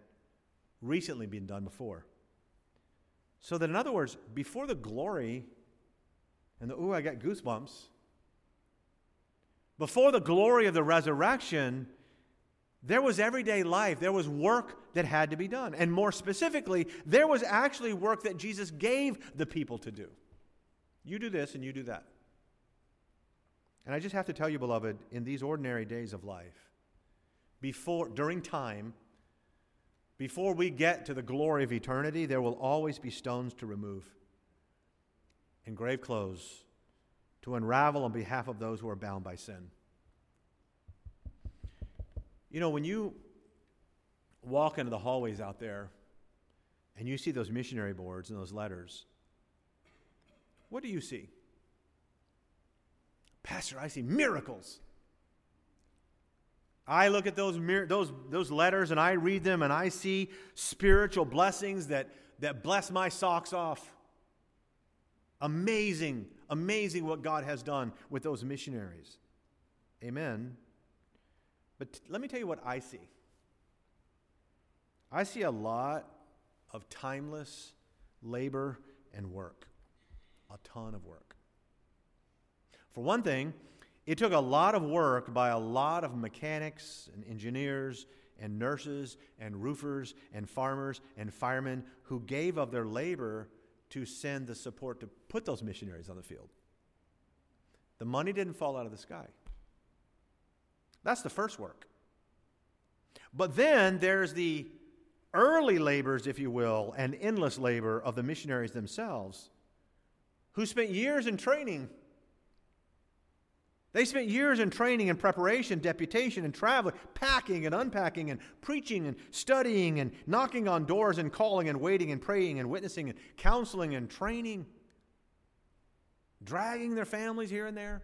recently 0.82 1.26
been 1.26 1.46
done 1.46 1.62
before. 1.62 2.04
So 3.40 3.56
that, 3.58 3.70
in 3.70 3.76
other 3.76 3.92
words, 3.92 4.16
before 4.34 4.66
the 4.66 4.74
glory 4.74 5.44
and 6.60 6.68
the, 6.68 6.74
ooh, 6.74 6.92
I 6.92 7.00
got 7.00 7.20
goosebumps, 7.20 7.70
before 9.78 10.12
the 10.12 10.20
glory 10.20 10.66
of 10.66 10.74
the 10.74 10.82
resurrection, 10.82 11.86
there 12.82 13.00
was 13.00 13.20
everyday 13.20 13.62
life. 13.62 14.00
There 14.00 14.12
was 14.12 14.28
work 14.28 14.94
that 14.94 15.04
had 15.04 15.30
to 15.30 15.36
be 15.36 15.46
done. 15.48 15.74
And 15.74 15.92
more 15.92 16.10
specifically, 16.10 16.88
there 17.06 17.28
was 17.28 17.44
actually 17.44 17.92
work 17.92 18.24
that 18.24 18.36
Jesus 18.36 18.70
gave 18.70 19.36
the 19.36 19.46
people 19.46 19.78
to 19.78 19.92
do. 19.92 20.08
You 21.04 21.18
do 21.18 21.30
this 21.30 21.54
and 21.54 21.64
you 21.64 21.72
do 21.72 21.84
that. 21.84 22.04
And 23.84 23.94
I 23.94 23.98
just 23.98 24.14
have 24.14 24.26
to 24.26 24.32
tell 24.32 24.48
you, 24.48 24.58
beloved, 24.58 24.96
in 25.10 25.24
these 25.24 25.42
ordinary 25.42 25.84
days 25.84 26.12
of 26.12 26.24
life, 26.24 26.70
before, 27.60 28.08
during 28.08 28.40
time, 28.40 28.94
before 30.18 30.54
we 30.54 30.70
get 30.70 31.06
to 31.06 31.14
the 31.14 31.22
glory 31.22 31.64
of 31.64 31.72
eternity, 31.72 32.26
there 32.26 32.40
will 32.40 32.54
always 32.54 32.98
be 32.98 33.10
stones 33.10 33.54
to 33.54 33.66
remove 33.66 34.04
and 35.66 35.76
grave 35.76 36.00
clothes 36.00 36.64
to 37.42 37.56
unravel 37.56 38.04
on 38.04 38.12
behalf 38.12 38.48
of 38.48 38.58
those 38.58 38.80
who 38.80 38.88
are 38.88 38.96
bound 38.96 39.24
by 39.24 39.34
sin. 39.34 39.70
You 42.50 42.60
know, 42.60 42.70
when 42.70 42.84
you 42.84 43.14
walk 44.42 44.78
into 44.78 44.90
the 44.90 44.98
hallways 44.98 45.40
out 45.40 45.58
there 45.58 45.90
and 46.96 47.08
you 47.08 47.16
see 47.16 47.30
those 47.30 47.50
missionary 47.50 47.94
boards 47.94 48.30
and 48.30 48.38
those 48.38 48.52
letters, 48.52 49.06
what 50.68 50.82
do 50.82 50.88
you 50.88 51.00
see? 51.00 51.28
Pastor, 53.42 53.78
I 53.80 53.88
see 53.88 54.02
miracles. 54.02 54.78
I 56.86 57.08
look 57.08 57.26
at 57.26 57.36
those, 57.36 57.58
those, 57.88 58.12
those 58.28 58.50
letters 58.50 58.90
and 58.90 58.98
I 58.98 59.12
read 59.12 59.44
them 59.44 59.62
and 59.62 59.72
I 59.72 59.88
see 59.88 60.30
spiritual 60.54 61.24
blessings 61.24 61.88
that, 61.88 62.08
that 62.40 62.62
bless 62.62 62.90
my 62.90 63.08
socks 63.08 63.52
off. 63.52 63.94
Amazing, 65.40 66.26
amazing 66.50 67.04
what 67.04 67.22
God 67.22 67.44
has 67.44 67.62
done 67.62 67.92
with 68.10 68.22
those 68.22 68.44
missionaries. 68.44 69.16
Amen. 70.02 70.56
But 71.78 71.92
t- 71.92 72.00
let 72.08 72.20
me 72.20 72.28
tell 72.28 72.38
you 72.38 72.46
what 72.46 72.60
I 72.64 72.78
see. 72.78 73.08
I 75.10 75.24
see 75.24 75.42
a 75.42 75.50
lot 75.50 76.08
of 76.72 76.88
timeless 76.88 77.72
labor 78.22 78.78
and 79.14 79.32
work, 79.32 79.66
a 80.50 80.58
ton 80.64 80.94
of 80.94 81.04
work. 81.04 81.31
For 82.92 83.02
one 83.02 83.22
thing, 83.22 83.54
it 84.06 84.18
took 84.18 84.32
a 84.32 84.38
lot 84.38 84.74
of 84.74 84.82
work 84.82 85.32
by 85.32 85.48
a 85.48 85.58
lot 85.58 86.04
of 86.04 86.16
mechanics 86.16 87.08
and 87.14 87.24
engineers 87.28 88.06
and 88.40 88.58
nurses 88.58 89.16
and 89.38 89.62
roofers 89.62 90.14
and 90.34 90.48
farmers 90.48 91.00
and 91.16 91.32
firemen 91.32 91.84
who 92.04 92.20
gave 92.20 92.58
of 92.58 92.70
their 92.70 92.84
labor 92.84 93.48
to 93.90 94.04
send 94.04 94.46
the 94.46 94.54
support 94.54 95.00
to 95.00 95.06
put 95.28 95.44
those 95.44 95.62
missionaries 95.62 96.08
on 96.08 96.16
the 96.16 96.22
field. 96.22 96.48
The 97.98 98.04
money 98.04 98.32
didn't 98.32 98.54
fall 98.54 98.76
out 98.76 98.86
of 98.86 98.92
the 98.92 98.98
sky. 98.98 99.26
That's 101.04 101.22
the 101.22 101.30
first 101.30 101.58
work. 101.58 101.86
But 103.34 103.56
then 103.56 103.98
there's 103.98 104.34
the 104.34 104.66
early 105.34 105.78
labors, 105.78 106.26
if 106.26 106.38
you 106.38 106.50
will, 106.50 106.94
and 106.96 107.16
endless 107.20 107.58
labor 107.58 108.00
of 108.00 108.14
the 108.16 108.22
missionaries 108.22 108.72
themselves, 108.72 109.50
who 110.52 110.66
spent 110.66 110.90
years 110.90 111.26
in 111.26 111.36
training 111.36 111.88
They 113.92 114.06
spent 114.06 114.28
years 114.28 114.58
in 114.58 114.70
training 114.70 115.10
and 115.10 115.18
preparation, 115.18 115.78
deputation 115.78 116.44
and 116.44 116.54
traveling, 116.54 116.94
packing 117.12 117.66
and 117.66 117.74
unpacking 117.74 118.30
and 118.30 118.40
preaching 118.62 119.06
and 119.06 119.16
studying 119.30 120.00
and 120.00 120.12
knocking 120.26 120.66
on 120.66 120.86
doors 120.86 121.18
and 121.18 121.30
calling 121.30 121.68
and 121.68 121.78
waiting 121.78 122.10
and 122.10 122.20
praying 122.20 122.58
and 122.58 122.70
witnessing 122.70 123.10
and 123.10 123.18
counseling 123.36 123.94
and 123.94 124.08
training, 124.08 124.64
dragging 126.42 126.94
their 126.94 127.04
families 127.04 127.50
here 127.50 127.66
and 127.66 127.76
there. 127.76 128.02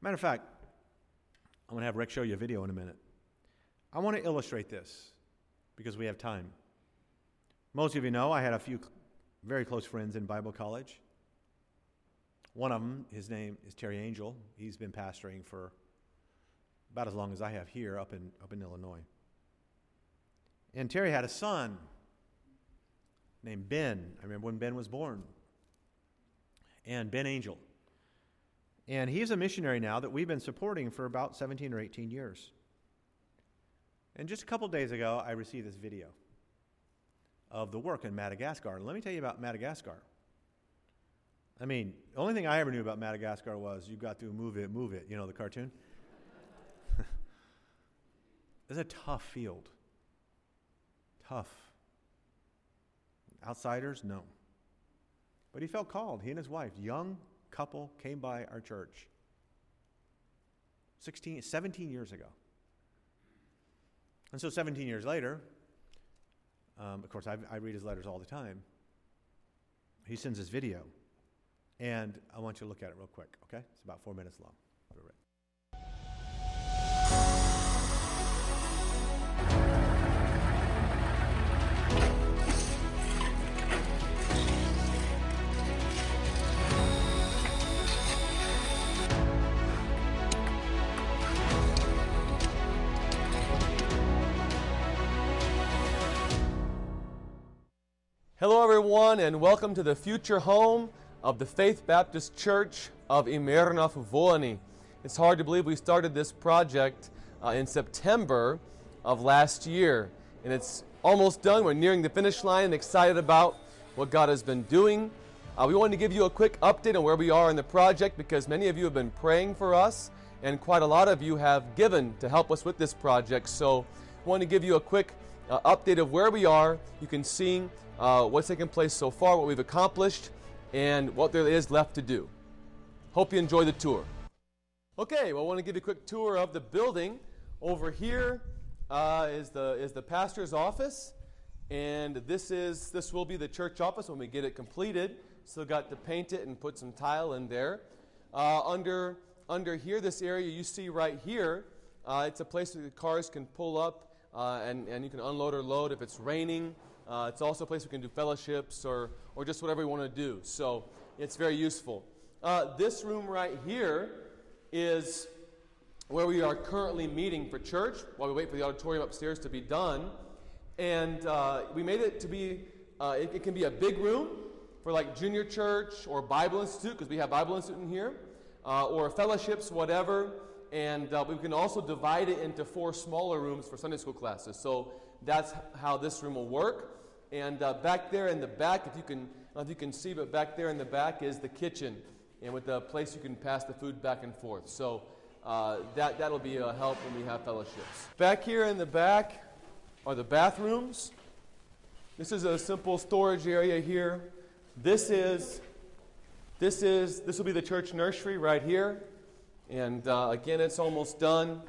Matter 0.00 0.14
of 0.14 0.20
fact, 0.20 0.42
I'm 1.68 1.74
going 1.74 1.82
to 1.82 1.86
have 1.86 1.96
Rick 1.96 2.10
show 2.10 2.22
you 2.22 2.34
a 2.34 2.36
video 2.36 2.64
in 2.64 2.70
a 2.70 2.72
minute. 2.72 2.96
I 3.92 4.00
want 4.00 4.16
to 4.16 4.24
illustrate 4.24 4.68
this 4.68 5.12
because 5.76 5.96
we 5.96 6.06
have 6.06 6.18
time. 6.18 6.50
Most 7.72 7.94
of 7.94 8.02
you 8.02 8.10
know 8.10 8.32
I 8.32 8.42
had 8.42 8.52
a 8.52 8.58
few 8.58 8.80
very 9.44 9.64
close 9.64 9.84
friends 9.84 10.16
in 10.16 10.26
Bible 10.26 10.50
college. 10.50 11.00
One 12.54 12.72
of 12.72 12.80
them, 12.80 13.06
his 13.12 13.30
name 13.30 13.56
is 13.66 13.74
Terry 13.74 13.98
Angel. 13.98 14.36
He's 14.56 14.76
been 14.76 14.90
pastoring 14.90 15.44
for 15.44 15.72
about 16.92 17.06
as 17.06 17.14
long 17.14 17.32
as 17.32 17.40
I 17.40 17.50
have 17.50 17.68
here 17.68 17.98
up 17.98 18.12
in, 18.12 18.32
up 18.42 18.52
in 18.52 18.60
Illinois. 18.60 19.00
And 20.74 20.90
Terry 20.90 21.10
had 21.10 21.24
a 21.24 21.28
son 21.28 21.78
named 23.42 23.68
Ben. 23.68 24.12
I 24.20 24.24
remember 24.24 24.46
when 24.46 24.58
Ben 24.58 24.74
was 24.74 24.88
born. 24.88 25.22
And 26.86 27.10
Ben 27.10 27.26
Angel. 27.26 27.56
And 28.88 29.08
he's 29.08 29.30
a 29.30 29.36
missionary 29.36 29.78
now 29.78 30.00
that 30.00 30.10
we've 30.10 30.26
been 30.26 30.40
supporting 30.40 30.90
for 30.90 31.04
about 31.04 31.36
17 31.36 31.72
or 31.72 31.78
18 31.78 32.10
years. 32.10 32.50
And 34.16 34.28
just 34.28 34.42
a 34.42 34.46
couple 34.46 34.66
days 34.66 34.90
ago, 34.90 35.22
I 35.24 35.32
received 35.32 35.68
this 35.68 35.76
video 35.76 36.08
of 37.50 37.70
the 37.70 37.78
work 37.78 38.04
in 38.04 38.14
Madagascar. 38.14 38.76
And 38.76 38.86
let 38.86 38.94
me 38.94 39.00
tell 39.00 39.12
you 39.12 39.20
about 39.20 39.40
Madagascar. 39.40 40.02
I 41.60 41.66
mean, 41.66 41.92
the 42.14 42.20
only 42.20 42.32
thing 42.32 42.46
I 42.46 42.58
ever 42.60 42.70
knew 42.70 42.80
about 42.80 42.98
Madagascar 42.98 43.58
was 43.58 43.86
you 43.86 43.96
got 43.96 44.18
to 44.20 44.26
move 44.26 44.56
it, 44.56 44.70
move 44.70 44.94
it, 44.94 45.06
you 45.10 45.16
know, 45.16 45.26
the 45.26 45.32
cartoon. 45.32 45.70
it's 48.70 48.78
a 48.78 48.84
tough 48.84 49.22
field. 49.22 49.68
Tough. 51.28 51.50
Outsiders? 53.46 54.02
No. 54.04 54.22
But 55.52 55.60
he 55.60 55.68
felt 55.68 55.90
called. 55.90 56.22
He 56.22 56.30
and 56.30 56.38
his 56.38 56.48
wife, 56.48 56.72
young 56.78 57.18
couple, 57.50 57.92
came 58.02 58.20
by 58.20 58.44
our 58.44 58.60
church 58.60 59.06
16, 61.00 61.42
17 61.42 61.90
years 61.90 62.12
ago. 62.12 62.26
And 64.32 64.40
so 64.40 64.48
17 64.48 64.86
years 64.86 65.04
later, 65.04 65.40
um, 66.78 67.04
of 67.04 67.10
course, 67.10 67.26
I, 67.26 67.36
I 67.50 67.56
read 67.56 67.74
his 67.74 67.84
letters 67.84 68.06
all 68.06 68.18
the 68.18 68.24
time. 68.24 68.62
He 70.06 70.16
sends 70.16 70.38
this 70.38 70.48
video. 70.48 70.84
And 71.80 72.18
I 72.36 72.40
want 72.40 72.60
you 72.60 72.66
to 72.66 72.68
look 72.68 72.82
at 72.82 72.90
it 72.90 72.96
real 72.98 73.06
quick, 73.06 73.38
okay? 73.44 73.64
It's 73.72 73.84
about 73.84 74.02
four 74.04 74.12
minutes 74.14 74.38
long. 74.38 74.52
Hello, 98.36 98.62
everyone, 98.62 99.20
and 99.20 99.40
welcome 99.40 99.74
to 99.74 99.82
the 99.82 99.94
future 99.94 100.40
home 100.40 100.90
of 101.22 101.38
the 101.38 101.44
Faith 101.44 101.86
Baptist 101.86 102.36
Church 102.36 102.88
of 103.10 103.26
Imernov 103.26 103.92
Volani. 104.10 104.58
It's 105.04 105.16
hard 105.16 105.36
to 105.38 105.44
believe 105.44 105.66
we 105.66 105.76
started 105.76 106.14
this 106.14 106.32
project 106.32 107.10
uh, 107.44 107.48
in 107.50 107.66
September 107.66 108.58
of 109.04 109.20
last 109.20 109.66
year, 109.66 110.10
and 110.44 110.52
it's 110.52 110.82
almost 111.02 111.42
done. 111.42 111.64
We're 111.64 111.74
nearing 111.74 112.00
the 112.00 112.08
finish 112.08 112.42
line 112.42 112.66
and 112.66 112.74
excited 112.74 113.18
about 113.18 113.56
what 113.96 114.10
God 114.10 114.30
has 114.30 114.42
been 114.42 114.62
doing. 114.62 115.10
Uh, 115.58 115.66
we 115.68 115.74
wanted 115.74 115.92
to 115.92 115.98
give 115.98 116.12
you 116.12 116.24
a 116.24 116.30
quick 116.30 116.58
update 116.60 116.96
on 116.96 117.02
where 117.02 117.16
we 117.16 117.30
are 117.30 117.50
in 117.50 117.56
the 117.56 117.62
project 117.62 118.16
because 118.16 118.48
many 118.48 118.68
of 118.68 118.78
you 118.78 118.84
have 118.84 118.94
been 118.94 119.10
praying 119.10 119.56
for 119.56 119.74
us, 119.74 120.10
and 120.42 120.58
quite 120.58 120.80
a 120.80 120.86
lot 120.86 121.06
of 121.06 121.22
you 121.22 121.36
have 121.36 121.76
given 121.76 122.14
to 122.20 122.30
help 122.30 122.50
us 122.50 122.64
with 122.64 122.78
this 122.78 122.94
project. 122.94 123.48
So, 123.48 123.84
I 124.24 124.28
want 124.28 124.40
to 124.40 124.46
give 124.46 124.64
you 124.64 124.76
a 124.76 124.80
quick 124.80 125.12
uh, 125.50 125.60
update 125.60 125.98
of 125.98 126.12
where 126.12 126.30
we 126.30 126.46
are. 126.46 126.78
You 127.00 127.06
can 127.06 127.24
see 127.24 127.68
uh, 127.98 128.24
what's 128.24 128.48
taken 128.48 128.68
place 128.68 128.94
so 128.94 129.10
far, 129.10 129.36
what 129.36 129.46
we've 129.46 129.58
accomplished, 129.58 130.30
and 130.72 131.14
what 131.16 131.32
there 131.32 131.48
is 131.48 131.70
left 131.70 131.94
to 131.94 132.02
do. 132.02 132.28
Hope 133.12 133.32
you 133.32 133.38
enjoy 133.38 133.64
the 133.64 133.72
tour. 133.72 134.04
Okay, 134.98 135.32
well, 135.32 135.44
I 135.44 135.46
want 135.46 135.58
to 135.58 135.64
give 135.64 135.74
you 135.74 135.80
a 135.80 135.82
quick 135.82 136.06
tour 136.06 136.36
of 136.36 136.52
the 136.52 136.60
building. 136.60 137.18
Over 137.62 137.90
here 137.90 138.42
uh, 138.90 139.28
is 139.30 139.50
the 139.50 139.72
is 139.80 139.92
the 139.92 140.02
pastor's 140.02 140.52
office, 140.52 141.12
and 141.70 142.16
this 142.26 142.50
is 142.50 142.90
this 142.90 143.12
will 143.12 143.24
be 143.24 143.36
the 143.36 143.48
church 143.48 143.80
office 143.80 144.08
when 144.08 144.18
we 144.18 144.26
get 144.26 144.44
it 144.44 144.54
completed. 144.54 145.16
Still 145.44 145.64
got 145.64 145.90
to 145.90 145.96
paint 145.96 146.32
it 146.32 146.46
and 146.46 146.58
put 146.58 146.78
some 146.78 146.92
tile 146.92 147.34
in 147.34 147.48
there. 147.48 147.80
Uh, 148.32 148.62
under 148.66 149.18
under 149.48 149.76
here, 149.76 150.00
this 150.00 150.22
area 150.22 150.48
you 150.48 150.62
see 150.62 150.88
right 150.88 151.18
here, 151.24 151.64
uh, 152.06 152.24
it's 152.28 152.40
a 152.40 152.44
place 152.44 152.74
where 152.74 152.84
the 152.84 152.90
cars 152.90 153.28
can 153.28 153.46
pull 153.46 153.76
up 153.76 154.16
uh, 154.34 154.60
and 154.64 154.86
and 154.88 155.04
you 155.04 155.10
can 155.10 155.20
unload 155.20 155.54
or 155.54 155.62
load 155.62 155.92
if 155.92 156.02
it's 156.02 156.20
raining. 156.20 156.74
Uh, 157.10 157.26
it's 157.26 157.42
also 157.42 157.64
a 157.64 157.66
place 157.66 157.84
we 157.84 157.90
can 157.90 158.00
do 158.00 158.08
fellowships 158.08 158.84
or, 158.84 159.10
or 159.34 159.44
just 159.44 159.62
whatever 159.62 159.80
we 159.80 159.84
want 159.84 160.00
to 160.00 160.08
do. 160.08 160.38
So 160.42 160.84
it's 161.18 161.34
very 161.34 161.56
useful. 161.56 162.04
Uh, 162.40 162.76
this 162.76 163.02
room 163.02 163.26
right 163.26 163.58
here 163.66 164.10
is 164.70 165.26
where 166.06 166.28
we 166.28 166.40
are 166.40 166.54
currently 166.54 167.08
meeting 167.08 167.50
for 167.50 167.58
church 167.58 167.98
while 168.16 168.28
we 168.28 168.34
wait 168.36 168.48
for 168.48 168.56
the 168.56 168.62
auditorium 168.62 169.02
upstairs 169.02 169.40
to 169.40 169.48
be 169.48 169.60
done. 169.60 170.08
And 170.78 171.26
uh, 171.26 171.62
we 171.74 171.82
made 171.82 172.00
it 172.00 172.20
to 172.20 172.28
be, 172.28 172.60
uh, 173.00 173.16
it, 173.18 173.32
it, 173.34 173.42
can 173.42 173.54
be 173.54 173.64
a 173.64 173.70
big 173.72 173.98
room 173.98 174.28
for 174.84 174.92
like 174.92 175.18
junior 175.18 175.42
church 175.42 176.06
or 176.06 176.22
Bible 176.22 176.60
Institute, 176.60 176.92
because 176.92 177.08
we 177.08 177.16
have 177.16 177.28
Bible 177.28 177.56
Institute 177.56 177.82
in 177.82 177.88
here, 177.88 178.12
uh, 178.64 178.86
or 178.86 179.10
fellowships, 179.10 179.72
whatever. 179.72 180.30
And 180.72 181.12
uh, 181.12 181.24
we 181.28 181.36
can 181.38 181.52
also 181.52 181.80
divide 181.80 182.28
it 182.28 182.38
into 182.38 182.64
four 182.64 182.92
smaller 182.92 183.40
rooms 183.40 183.66
for 183.66 183.76
Sunday 183.76 183.96
school 183.96 184.12
classes. 184.12 184.56
So 184.56 184.92
that's 185.22 185.52
how 185.74 185.96
this 185.96 186.22
room 186.22 186.36
will 186.36 186.48
work. 186.48 186.98
And 187.32 187.62
uh, 187.62 187.74
back 187.74 188.10
there 188.10 188.26
in 188.26 188.40
the 188.40 188.48
back, 188.48 188.86
if 188.86 188.96
you 188.96 189.04
can, 189.04 189.28
if 189.56 189.68
you 189.68 189.76
can 189.76 189.92
see, 189.92 190.14
but 190.14 190.32
back 190.32 190.56
there 190.56 190.68
in 190.68 190.78
the 190.78 190.84
back 190.84 191.22
is 191.22 191.38
the 191.38 191.48
kitchen, 191.48 191.96
and 192.42 192.52
with 192.52 192.66
the 192.66 192.80
place 192.80 193.14
you 193.14 193.20
can 193.20 193.36
pass 193.36 193.64
the 193.64 193.72
food 193.72 194.02
back 194.02 194.24
and 194.24 194.34
forth. 194.34 194.68
So 194.68 195.02
uh, 195.46 195.78
that 195.94 196.18
that'll 196.18 196.40
be 196.40 196.56
a 196.56 196.72
help 196.72 196.96
when 197.04 197.22
we 197.22 197.28
have 197.28 197.44
fellowships. 197.44 198.08
Back 198.18 198.42
here 198.42 198.64
in 198.64 198.78
the 198.78 198.86
back 198.86 199.44
are 200.04 200.16
the 200.16 200.24
bathrooms. 200.24 201.12
This 202.18 202.32
is 202.32 202.44
a 202.44 202.58
simple 202.58 202.98
storage 202.98 203.46
area 203.46 203.80
here. 203.80 204.20
This 204.76 205.10
is 205.10 205.60
this 206.58 206.82
is 206.82 207.20
this 207.20 207.38
will 207.38 207.44
be 207.44 207.52
the 207.52 207.62
church 207.62 207.94
nursery 207.94 208.38
right 208.38 208.62
here, 208.62 209.04
and 209.70 210.06
uh, 210.08 210.30
again, 210.32 210.60
it's 210.60 210.80
almost 210.80 211.20
done. 211.20 211.62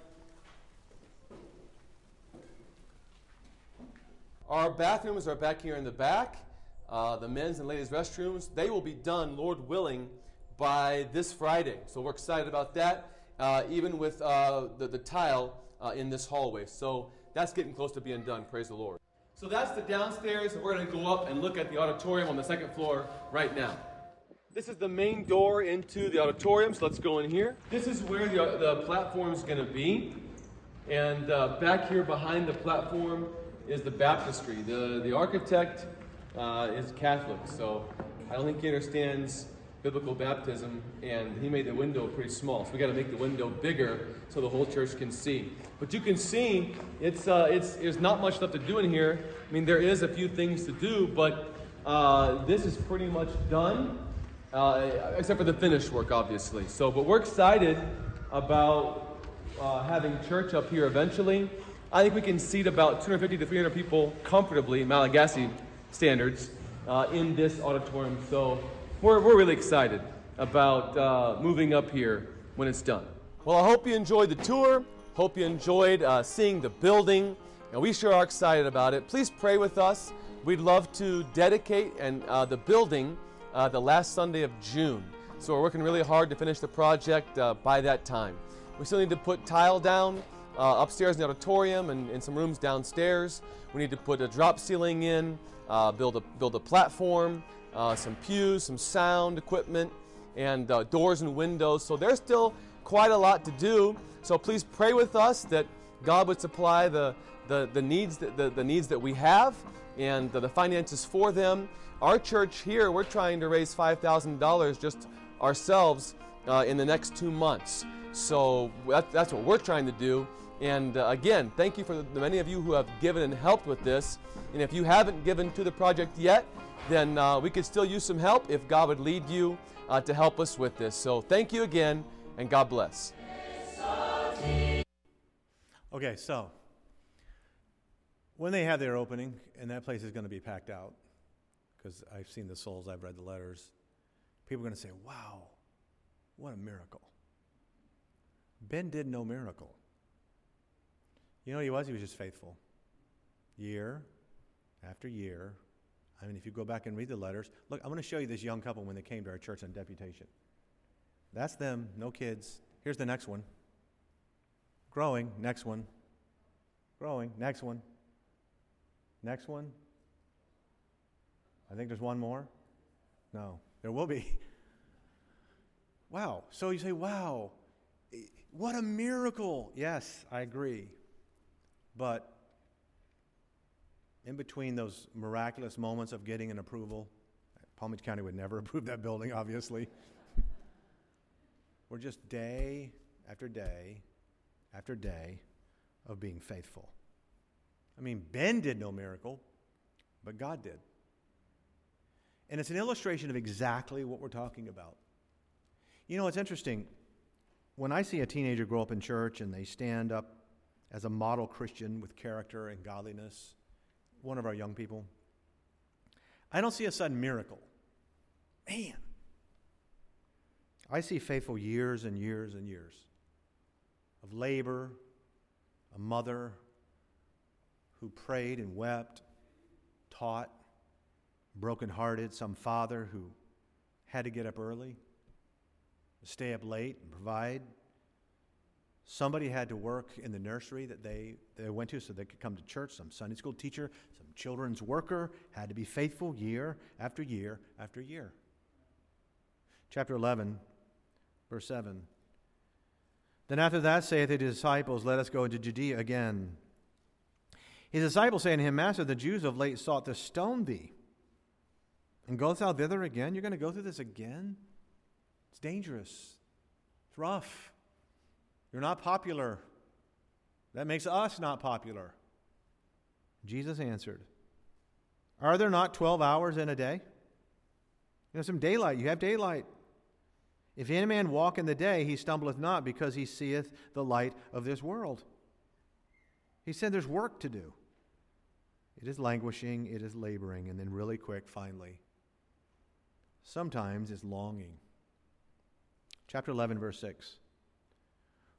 Our 4.52 4.70
bathrooms 4.70 5.30
are 5.30 5.36
back 5.36 5.62
here 5.62 5.78
in 5.78 5.86
the 5.86 5.94
back. 5.94 6.36
Uh, 6.90 7.16
the 7.16 7.28
men's 7.30 7.60
and 7.60 7.70
ladies' 7.70 7.88
restrooms, 7.88 8.54
they 8.54 8.70
will 8.70 8.82
be 8.82 8.94
done, 8.94 9.38
Lord 9.38 9.66
willing, 9.70 10.10
by 10.58 11.08
this 11.14 11.32
Friday. 11.32 11.78
So 11.86 12.02
we're 12.02 12.12
excited 12.12 12.50
about 12.50 12.74
that, 12.74 13.10
uh, 13.40 13.64
even 13.70 13.98
with 13.98 14.22
uh, 14.22 14.68
the, 14.78 14.90
the 14.90 14.98
tile 14.98 15.56
uh, 15.82 15.92
in 15.96 16.10
this 16.10 16.26
hallway. 16.26 16.66
So 16.66 17.14
that's 17.34 17.54
getting 17.54 17.74
close 17.74 17.94
to 17.94 18.02
being 18.02 18.24
done. 18.24 18.44
Praise 18.52 18.68
the 18.68 18.74
Lord. 18.76 19.00
So 19.36 19.48
that's 19.48 19.72
the 19.72 19.84
downstairs. 19.84 20.54
We're 20.62 20.74
going 20.74 20.86
to 20.86 20.92
go 20.92 21.08
up 21.08 21.30
and 21.30 21.42
look 21.42 21.58
at 21.58 21.72
the 21.72 21.78
auditorium 21.78 22.28
on 22.28 22.36
the 22.36 22.44
second 22.44 22.74
floor 22.74 23.08
right 23.32 23.56
now. 23.56 23.78
This 24.54 24.68
is 24.68 24.76
the 24.76 24.90
main 24.90 25.24
door 25.24 25.62
into 25.62 26.10
the 26.10 26.22
auditorium, 26.22 26.74
so 26.74 26.88
let's 26.88 27.00
go 27.00 27.20
in 27.20 27.32
here. 27.32 27.56
This 27.70 27.88
is 27.88 28.04
where 28.04 28.28
the, 28.28 28.58
the 28.58 28.84
platform 28.86 29.32
is 29.32 29.44
going 29.44 29.66
to 29.66 29.72
be. 29.72 30.14
And 30.90 31.32
uh, 31.32 31.58
back 31.62 31.88
here 31.88 32.04
behind 32.04 32.50
the 32.50 32.54
platform 32.54 33.30
is 33.68 33.82
the 33.82 33.92
baptistry. 33.92 34.56
The, 34.56 35.02
the 35.04 35.16
architect 35.16 35.86
uh, 36.38 36.70
is 36.74 36.92
Catholic, 36.94 37.40
so 37.46 37.86
I 38.30 38.36
don't 38.36 38.46
think 38.46 38.62
he 38.62 38.68
understands 38.68 39.48
biblical 39.84 40.14
baptism, 40.14 40.82
and 41.02 41.42
he 41.42 41.50
made 41.50 41.66
the 41.66 41.74
window 41.74 42.08
pretty 42.08 42.30
small. 42.30 42.66
So 42.66 42.72
we 42.74 42.80
got 42.80 42.88
to 42.88 42.94
make 42.94 43.10
the 43.10 43.18
window 43.18 43.50
bigger 43.50 44.08
so 44.30 44.40
the 44.40 44.50
whole 44.50 44.66
church 44.66 44.96
can 44.98 45.12
see. 45.12 45.52
But 45.80 45.94
you 45.94 46.00
can 46.00 46.18
see 46.18 46.76
it's, 47.00 47.28
uh, 47.28 47.48
it's, 47.50 47.76
there's 47.76 48.00
not 48.00 48.22
much 48.22 48.40
left 48.42 48.54
to 48.54 48.60
do 48.60 48.78
in 48.78 48.90
here. 48.90 49.20
I 49.50 49.54
mean, 49.54 49.66
there 49.66 49.80
is 49.80 50.04
a 50.04 50.08
few 50.08 50.28
things 50.28 50.66
to 50.66 50.72
do, 50.72 51.08
but 51.08 51.56
uh, 51.86 52.46
this 52.46 52.66
is 52.66 52.78
pretty 52.78 53.08
much 53.08 53.30
done, 53.50 53.98
uh, 54.54 55.14
except 55.18 55.40
for 55.40 55.44
the 55.44 55.54
finished 55.54 55.92
work, 55.92 56.12
obviously. 56.12 56.68
So, 56.68 56.92
but 56.92 57.06
we're 57.06 57.20
excited 57.20 57.80
about 58.32 59.26
uh, 59.60 59.84
having 59.84 60.18
church 60.30 60.54
up 60.54 60.70
here 60.70 60.86
eventually. 60.86 61.50
I 61.94 62.04
think 62.04 62.16
we 62.16 62.22
can 62.22 62.40
seat 62.40 62.68
about 62.68 63.02
250 63.02 63.38
to 63.38 63.46
300 63.46 63.74
people 63.74 64.14
comfortably, 64.24 64.86
Malagasy 64.86 65.50
standards, 65.92 66.50
uh, 66.88 67.08
in 67.12 67.36
this 67.36 67.60
auditorium. 67.60 68.18
So 68.30 68.64
we're, 69.02 69.20
we're 69.20 69.36
really 69.36 69.54
excited. 69.54 70.02
about 70.38 70.98
uh, 70.98 71.38
moving 71.42 71.74
up 71.74 71.92
here 71.92 72.30
when 72.56 72.68
it's 72.68 72.82
done. 72.82 73.06
Well, 73.44 73.58
I 73.58 73.68
hope 73.68 73.86
you 73.86 73.94
enjoyed 73.94 74.30
the 74.30 74.36
tour. 74.36 74.84
Hope 75.16 75.38
you 75.38 75.46
enjoyed 75.46 76.02
uh, 76.02 76.24
seeing 76.24 76.62
the 76.62 76.70
building, 76.70 77.36
and 77.74 77.82
we 77.82 77.92
sure 77.92 78.14
are 78.14 78.24
excited 78.24 78.66
about 78.66 78.94
it. 78.94 79.08
Please 79.08 79.30
pray 79.30 79.58
with 79.58 79.78
us. 79.78 80.14
We'd 80.46 80.60
love 80.60 80.92
to 80.94 81.24
dedicate 81.34 81.92
and 82.00 82.24
uh, 82.24 82.46
the 82.46 82.58
building 82.58 83.18
uh, 83.54 83.68
the 83.68 83.82
last 83.82 84.14
Sunday 84.16 84.44
of 84.44 84.52
June. 84.62 85.04
So 85.40 85.54
we're 85.54 85.62
working 85.62 85.84
really 85.84 86.04
hard 86.04 86.30
to 86.30 86.36
finish 86.36 86.60
the 86.60 86.68
project 86.68 87.38
uh, 87.38 87.54
by 87.54 87.82
that 87.82 88.06
time. 88.06 88.38
We 88.80 88.86
still 88.86 89.00
need 89.00 89.10
to 89.10 89.18
put 89.18 89.46
tile 89.46 89.80
down 89.80 90.24
uh, 90.58 90.76
upstairs 90.80 91.16
in 91.16 91.22
the 91.22 91.30
auditorium 91.30 91.90
and, 91.90 92.10
and, 92.10 92.22
some 92.22 92.36
rooms 92.36 92.58
downstairs. 92.58 93.42
We 93.74 93.82
need 93.82 93.92
to 93.92 93.98
put 93.98 94.22
a 94.22 94.28
drop 94.28 94.60
ceiling 94.60 95.04
in, 95.04 95.38
uh, 95.70 95.92
build, 95.92 96.18
a, 96.18 96.22
build 96.40 96.56
a 96.56 96.60
platform, 96.60 97.44
uh, 97.74 97.96
some 97.96 98.16
pews, 98.28 98.64
some 98.64 98.78
sound 98.78 99.38
equipment, 99.38 99.92
and 100.36 100.70
uh, 100.70 100.84
doors 100.84 101.22
and 101.22 101.36
windows. 101.36 101.84
So 101.84 101.98
there's 101.98 102.18
still 102.18 102.54
quite 102.84 103.12
a 103.12 103.18
lot 103.18 103.46
to 103.46 103.52
do. 103.52 103.96
So 104.22 104.38
please 104.38 104.64
pray 104.64 104.94
with 104.94 105.16
us 105.16 105.44
that 105.46 105.66
God 106.04 106.28
would 106.28 106.42
supply 106.42 106.90
the, 106.90 107.16
the, 107.48 107.70
the, 107.74 107.82
needs, 107.82 108.18
that, 108.18 108.38
the, 108.38 108.50
the 108.50 108.64
needs 108.64 108.88
that 108.88 109.00
we 109.00 109.14
have 109.14 109.56
and 109.98 110.32
the, 110.32 110.40
the 110.40 110.50
finances 110.50 111.06
for 111.06 111.32
them. 111.32 111.70
Our 112.02 112.18
church 112.18 112.62
here, 112.62 112.92
we're 112.92 113.04
trying 113.04 113.40
to 113.42 113.48
raise 113.48 113.76
$5,000 113.76 114.80
just 114.80 115.08
ourselves 115.42 116.16
uh, 116.48 116.66
in 116.68 116.78
the 116.78 116.86
next 116.86 117.16
two 117.16 117.32
months. 117.32 117.86
So 118.14 118.72
that, 118.88 119.12
that's 119.12 119.34
what 119.34 119.44
we're 119.44 119.58
trying 119.58 119.86
to 119.86 119.92
do. 119.94 120.28
And 120.60 120.98
uh, 120.98 121.08
again, 121.08 121.52
thank 121.58 121.78
you 121.78 121.84
for 121.84 121.96
the, 121.96 122.04
the 122.14 122.20
many 122.20 122.38
of 122.38 122.48
you 122.48 122.62
who 122.62 122.74
have 122.74 122.88
given 123.02 123.24
and 123.24 123.34
helped 123.34 123.66
with 123.66 123.84
this. 123.84 124.20
And 124.54 124.62
if 124.62 124.72
you 124.74 124.84
haven't 124.84 125.24
given 125.24 125.52
to 125.52 125.64
the 125.64 125.72
project 125.72 126.18
yet, 126.18 126.46
then 126.90 127.18
uh, 127.18 127.40
we 127.40 127.50
could 127.50 127.66
still 127.66 127.86
use 127.86 128.04
some 128.04 128.20
help 128.20 128.50
if 128.50 128.68
God 128.68 128.90
would 128.90 129.00
lead 129.00 129.28
you 129.30 129.58
uh, 129.90 130.02
to 130.02 130.14
help 130.14 130.40
us 130.40 130.60
with 130.60 130.78
this. 130.78 130.96
So 130.96 131.22
thank 131.22 131.52
you 131.52 131.64
again, 131.64 132.04
and 132.38 132.50
God 132.50 132.70
bless. 132.70 133.14
Okay, 135.94 136.16
so 136.16 136.52
when 138.38 138.52
they 138.52 138.64
have 138.64 138.80
their 138.80 138.96
opening, 138.96 139.34
and 139.60 139.70
that 139.70 139.84
place 139.84 140.04
is 140.04 140.12
going 140.12 140.24
to 140.24 140.30
be 140.30 140.40
packed 140.40 140.70
out, 140.70 140.94
because 141.78 142.04
I've 142.16 142.30
seen 142.30 142.48
the 142.48 142.56
souls, 142.56 142.88
I've 142.88 143.04
read 143.04 143.16
the 143.16 143.22
letters, 143.22 143.70
people 144.48 144.64
are 144.64 144.70
going 144.70 144.76
to 144.76 144.82
say, 144.82 144.92
wow, 145.06 145.44
what 146.38 146.54
a 146.54 146.58
miracle. 146.58 147.02
Ben 148.62 148.90
did 148.90 149.08
no 149.08 149.24
miracle. 149.24 149.74
You 151.46 151.54
know 151.54 151.58
what 151.58 151.64
he 151.64 151.70
was? 151.70 151.88
He 151.88 151.94
was 151.94 152.02
just 152.02 152.18
faithful. 152.18 152.58
Year 153.58 154.04
after 154.88 155.08
year. 155.08 155.54
I 156.22 156.28
mean, 156.28 156.36
if 156.38 156.46
you 156.46 156.52
go 156.52 156.64
back 156.64 156.86
and 156.86 156.96
read 156.96 157.08
the 157.08 157.16
letters, 157.16 157.50
look, 157.70 157.82
I'm 157.84 157.90
going 157.90 158.02
to 158.02 158.08
show 158.08 158.20
you 158.20 158.28
this 158.28 158.44
young 158.44 158.62
couple 158.62 158.84
when 158.84 158.96
they 158.96 159.02
came 159.02 159.24
to 159.24 159.30
our 159.32 159.38
church 159.38 159.64
on 159.64 159.72
deputation. 159.72 160.28
That's 161.34 161.56
them, 161.56 161.90
no 161.98 162.12
kids. 162.12 162.62
Here's 162.84 162.98
the 162.98 163.06
next 163.06 163.28
one. 163.28 163.44
Growing, 164.92 165.32
next 165.40 165.66
one. 165.66 165.86
Growing, 167.00 167.32
next 167.40 167.64
one. 167.64 167.82
Next 169.24 169.48
one. 169.48 169.72
I 171.72 171.76
think 171.76 171.88
there's 171.88 172.02
one 172.02 172.20
more. 172.20 172.48
No, 173.34 173.60
there 173.82 173.92
will 173.92 174.08
be. 174.08 174.26
Wow. 176.12 176.44
So 176.52 176.72
you 176.72 176.80
say, 176.80 176.92
wow, 176.92 177.52
what 178.52 178.76
a 178.76 178.82
miracle. 178.82 179.72
Yes, 179.76 180.26
I 180.32 180.42
agree. 180.42 180.88
But 181.98 182.32
in 184.26 184.36
between 184.36 184.76
those 184.76 185.08
miraculous 185.16 185.78
moments 185.78 186.14
of 186.14 186.24
getting 186.24 186.52
an 186.52 186.60
approval, 186.60 187.10
Palm 187.76 187.92
Beach 187.92 188.04
County 188.04 188.22
would 188.22 188.36
never 188.36 188.58
approve 188.60 188.86
that 188.86 189.02
building, 189.02 189.34
obviously. 189.34 189.88
We're 191.90 191.98
just 191.98 192.28
day 192.30 192.92
after 193.30 193.50
day 193.50 194.02
after 194.74 194.96
day 194.96 195.42
of 196.08 196.20
being 196.20 196.40
faithful. 196.40 196.90
I 197.98 198.02
mean, 198.02 198.24
Ben 198.32 198.62
did 198.62 198.80
no 198.80 198.92
miracle, 198.92 199.42
but 200.24 200.38
God 200.38 200.64
did. 200.64 200.80
And 202.50 202.60
it's 202.60 202.70
an 202.70 202.78
illustration 202.78 203.30
of 203.30 203.36
exactly 203.36 204.04
what 204.04 204.20
we're 204.20 204.30
talking 204.30 204.68
about. 204.68 204.96
You 206.08 206.18
know, 206.18 206.28
it's 206.28 206.38
interesting. 206.38 206.86
When 207.82 207.92
I 207.92 208.04
see 208.04 208.20
a 208.20 208.28
teenager 208.28 208.64
grow 208.64 208.84
up 208.84 208.92
in 208.92 209.00
church 209.00 209.42
and 209.42 209.52
they 209.52 209.64
stand 209.64 210.12
up 210.12 210.36
as 210.92 211.04
a 211.04 211.10
model 211.10 211.48
Christian 211.48 212.00
with 212.00 212.16
character 212.16 212.70
and 212.70 212.84
godliness, 212.84 213.56
one 214.22 214.38
of 214.38 214.46
our 214.46 214.54
young 214.54 214.76
people, 214.76 215.04
I 216.52 216.62
don't 216.62 216.70
see 216.70 216.86
a 216.86 216.92
sudden 216.92 217.20
miracle. 217.20 217.58
Man, 218.70 218.94
I 220.92 221.02
see 221.02 221.18
faithful 221.18 221.58
years 221.58 222.04
and 222.04 222.16
years 222.16 222.54
and 222.54 222.70
years 222.70 222.94
of 224.22 224.32
labor, 224.32 224.92
a 225.96 225.98
mother 225.98 226.54
who 228.00 228.10
prayed 228.10 228.60
and 228.60 228.76
wept, 228.76 229.24
taught, 230.12 230.52
brokenhearted, 231.56 232.32
some 232.32 232.54
father 232.54 233.10
who 233.12 233.32
had 234.06 234.26
to 234.26 234.30
get 234.30 234.46
up 234.46 234.60
early, 234.60 234.98
stay 236.24 236.54
up 236.54 236.64
late, 236.64 236.98
and 237.02 237.12
provide. 237.12 237.62
Somebody 239.06 239.50
had 239.50 239.70
to 239.70 239.76
work 239.76 240.10
in 240.22 240.32
the 240.32 240.40
nursery 240.40 240.86
that 240.86 241.04
they, 241.04 241.36
they 241.58 241.70
went 241.70 241.90
to 241.90 242.00
so 242.00 242.14
they 242.14 242.26
could 242.26 242.40
come 242.40 242.56
to 242.56 242.64
church. 242.64 242.94
Some 242.94 243.12
Sunday 243.12 243.36
school 243.36 243.54
teacher, 243.54 243.92
some 244.18 244.28
children's 244.36 244.82
worker 244.82 245.32
had 245.52 245.70
to 245.70 245.76
be 245.76 245.84
faithful 245.84 246.36
year 246.36 246.78
after 247.00 247.22
year 247.22 247.60
after 247.80 248.00
year. 248.00 248.32
Chapter 249.90 250.14
11, 250.14 250.60
verse 251.50 251.68
7. 251.68 252.04
Then 253.50 253.60
after 253.60 253.82
that 253.82 254.06
saith 254.06 254.30
the 254.30 254.38
disciples, 254.38 255.04
Let 255.04 255.20
us 255.20 255.30
go 255.30 255.44
into 255.44 255.60
Judea 255.60 255.98
again. 256.00 256.56
His 257.90 258.04
disciples 258.04 258.44
say 258.44 258.54
unto 258.54 258.64
him, 258.64 258.76
Master, 258.76 259.04
the 259.04 259.16
Jews 259.16 259.44
of 259.44 259.58
late 259.58 259.78
sought 259.78 260.06
to 260.06 260.16
stone 260.16 260.64
thee. 260.64 260.94
And 262.28 262.40
goest 262.40 262.62
thou 262.62 262.72
thither 262.72 263.04
again? 263.04 263.36
You're 263.36 263.42
going 263.42 263.52
to 263.52 263.58
go 263.58 263.72
through 263.72 263.82
this 263.82 264.00
again? 264.00 264.56
It's 265.52 265.60
dangerous. 265.60 266.38
It's 267.10 267.18
rough. 267.18 267.72
You're 268.72 268.82
not 268.82 269.02
popular. 269.02 269.60
That 270.74 270.88
makes 270.88 271.06
us 271.06 271.40
not 271.40 271.60
popular. 271.60 272.14
Jesus 273.46 273.80
answered, 273.80 274.22
Are 275.42 275.58
there 275.58 275.70
not 275.70 275.94
12 275.94 276.22
hours 276.22 276.58
in 276.58 276.70
a 276.70 276.76
day? 276.76 277.02
You 278.34 278.38
know, 278.38 278.42
some 278.42 278.60
daylight. 278.60 278.98
You 278.98 279.10
have 279.10 279.20
daylight. 279.20 279.66
If 280.78 280.90
any 280.90 281.06
man 281.06 281.30
walk 281.30 281.58
in 281.58 281.66
the 281.66 281.76
day, 281.76 282.06
he 282.06 282.16
stumbleth 282.16 282.58
not, 282.58 282.86
because 282.86 283.14
he 283.14 283.26
seeth 283.26 283.70
the 283.94 284.04
light 284.04 284.34
of 284.54 284.64
this 284.64 284.82
world. 284.82 285.24
He 286.66 286.72
said 286.72 286.94
there's 286.94 287.08
work 287.08 287.42
to 287.42 287.50
do. 287.50 287.74
It 289.02 289.08
is 289.08 289.20
languishing, 289.20 289.88
it 289.88 290.02
is 290.02 290.16
laboring, 290.16 290.70
and 290.70 290.80
then 290.80 290.92
really 290.92 291.18
quick, 291.18 291.50
finally, 291.50 292.00
sometimes 293.44 294.12
it's 294.12 294.24
longing. 294.24 294.78
Chapter 296.32 296.52
11, 296.52 296.80
verse 296.80 296.98
6. 297.02 297.36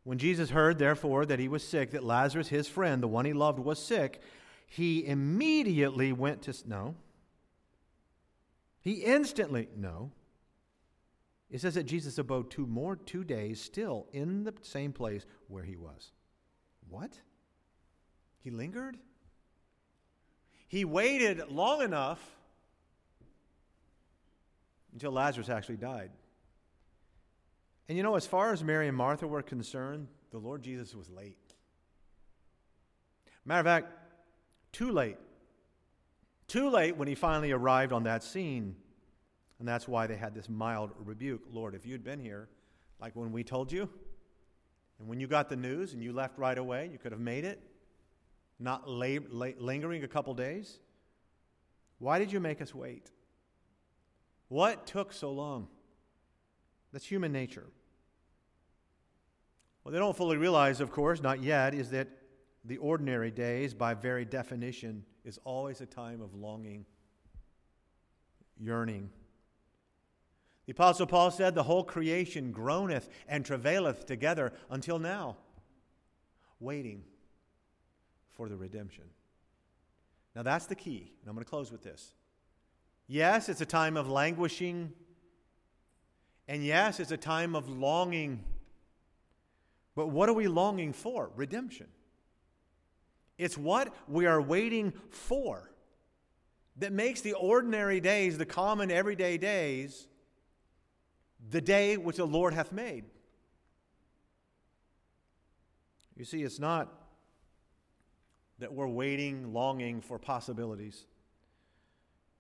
When 0.05 0.19
Jesus 0.19 0.51
heard, 0.51 0.79
therefore, 0.79 1.25
that 1.25 1.39
he 1.39 1.49
was 1.49 1.67
sick, 1.67 1.93
that 1.93 2.05
Lazarus, 2.05 2.49
his 2.49 2.69
friend, 2.69 3.03
the 3.03 3.09
one 3.09 3.25
he 3.25 3.33
loved, 3.33 3.59
was 3.59 3.83
sick, 3.83 4.21
he 4.67 5.07
immediately 5.07 6.13
went 6.13 6.43
to. 6.43 6.55
No. 6.67 6.97
He 8.83 9.05
instantly. 9.05 9.69
No. 9.75 10.11
It 11.51 11.63
says 11.63 11.75
that 11.75 11.85
Jesus 11.85 12.19
abode 12.19 12.51
two 12.51 12.67
more 12.67 12.97
two 12.97 13.25
days 13.25 13.59
still 13.59 14.07
in 14.13 14.45
the 14.45 14.53
same 14.61 14.93
place 14.93 15.25
where 15.49 15.65
he 15.65 15.77
was. 15.77 16.13
What? 16.91 17.13
He 18.41 18.51
lingered? 18.51 18.99
He 20.69 20.85
waited 20.85 21.49
long 21.49 21.81
enough 21.81 22.21
until 24.93 25.13
Lazarus 25.13 25.49
actually 25.49 25.77
died. 25.77 26.11
And 27.89 27.97
you 27.97 28.03
know, 28.03 28.15
as 28.15 28.27
far 28.27 28.53
as 28.53 28.63
Mary 28.63 28.89
and 28.89 28.97
Martha 28.97 29.27
were 29.27 29.43
concerned, 29.43 30.09
the 30.31 30.39
Lord 30.39 30.63
Jesus 30.63 30.95
was 30.95 31.11
late. 31.11 31.37
Matter 33.45 33.61
of 33.61 33.67
fact, 33.67 33.93
too 34.73 34.91
late. 34.91 35.19
Too 36.49 36.71
late 36.71 36.97
when 36.97 37.09
he 37.09 37.15
finally 37.15 37.53
arrived 37.53 37.93
on 37.93 38.05
that 38.05 38.23
scene. 38.23 38.77
And 39.59 39.69
that's 39.69 39.87
why 39.87 40.07
they 40.07 40.17
had 40.17 40.35
this 40.35 40.49
mild 40.49 40.93
rebuke. 40.99 41.43
Lord, 41.51 41.75
if 41.75 41.87
you'd 41.87 42.05
been 42.05 42.21
here, 42.21 42.49
like 43.01 43.15
when 43.15 43.33
we 43.33 43.45
told 43.45 43.71
you, 43.71 43.89
and 44.99 45.09
when 45.09 45.19
you 45.19 45.27
got 45.27 45.49
the 45.49 45.57
news 45.57 45.93
and 45.93 46.03
you 46.03 46.13
left 46.13 46.39
right 46.39 46.57
away, 46.57 46.89
you 46.93 46.99
could 46.99 47.13
have 47.13 47.21
made 47.21 47.45
it, 47.45 47.61
not 48.59 48.89
lab- 48.89 49.27
la- 49.31 49.49
lingering 49.59 50.05
a 50.05 50.09
couple 50.09 50.33
days. 50.35 50.79
Why 51.99 52.19
did 52.19 52.33
you 52.33 52.41
make 52.41 52.63
us 52.63 52.75
wait? 52.75 53.11
What 54.49 54.87
took 54.87 55.13
so 55.13 55.33
long? 55.33 55.69
That's 56.93 57.07
human 57.07 57.33
nature. 57.33 57.67
What 59.83 59.93
they 59.93 59.99
don't 59.99 60.17
fully 60.17 60.37
realize, 60.37 60.81
of 60.81 60.93
course, 60.93 61.21
not 61.21 61.43
yet, 61.43 61.75
is 61.75 61.91
that 61.91 62.09
the 62.65 62.77
ordinary 62.77 63.31
days, 63.31 63.75
by 63.75 63.95
very 63.95 64.25
definition, 64.25 65.05
is 65.25 65.39
always 65.45 65.81
a 65.81 65.87
time 65.87 66.21
of 66.21 66.35
longing, 66.35 66.85
yearning, 68.59 69.11
The 70.67 70.73
Apostle 70.73 71.07
Paul 71.07 71.31
said, 71.31 71.55
The 71.55 71.65
whole 71.65 71.85
creation 71.85 72.53
groaneth 72.53 73.09
and 73.27 73.45
travaileth 73.45 74.07
together 74.07 74.53
until 74.71 74.99
now, 74.99 75.37
waiting 76.61 77.03
for 78.31 78.49
the 78.49 78.57
redemption. 78.57 79.05
Now 80.37 80.43
that's 80.43 80.67
the 80.67 80.75
key, 80.75 81.13
and 81.21 81.29
I'm 81.29 81.35
going 81.35 81.45
to 81.45 81.51
close 81.51 81.73
with 81.73 81.83
this. 81.83 82.15
Yes, 83.09 83.49
it's 83.49 83.61
a 83.61 83.67
time 83.67 83.97
of 83.97 84.09
languishing, 84.09 84.93
and 86.49 86.65
yes, 86.65 87.01
it's 87.01 87.13
a 87.13 87.17
time 87.17 87.55
of 87.55 87.69
longing. 87.69 88.43
But 89.95 90.09
what 90.09 90.29
are 90.29 90.35
we 90.35 90.49
longing 90.49 90.93
for? 90.93 91.31
Redemption. 91.37 91.87
It's 93.39 93.57
what 93.59 93.95
we 94.09 94.27
are 94.27 94.41
waiting 94.41 94.93
for 95.11 95.71
that 96.77 96.93
makes 96.93 97.21
the 97.21 97.35
ordinary 97.35 98.01
days, 98.01 98.39
the 98.39 98.47
common 98.47 98.91
everyday 98.91 99.37
days, 99.37 100.07
the 101.51 101.61
day 101.61 101.97
which 101.97 102.17
the 102.17 102.25
Lord 102.25 102.55
hath 102.55 102.73
made. 102.73 103.05
You 106.17 106.25
see, 106.25 106.43
it's 106.43 106.61
not 106.61 106.93
that 108.59 108.73
we're 108.73 108.89
waiting, 108.89 109.53
longing 109.53 110.01
for 110.01 110.19
possibilities. 110.19 111.07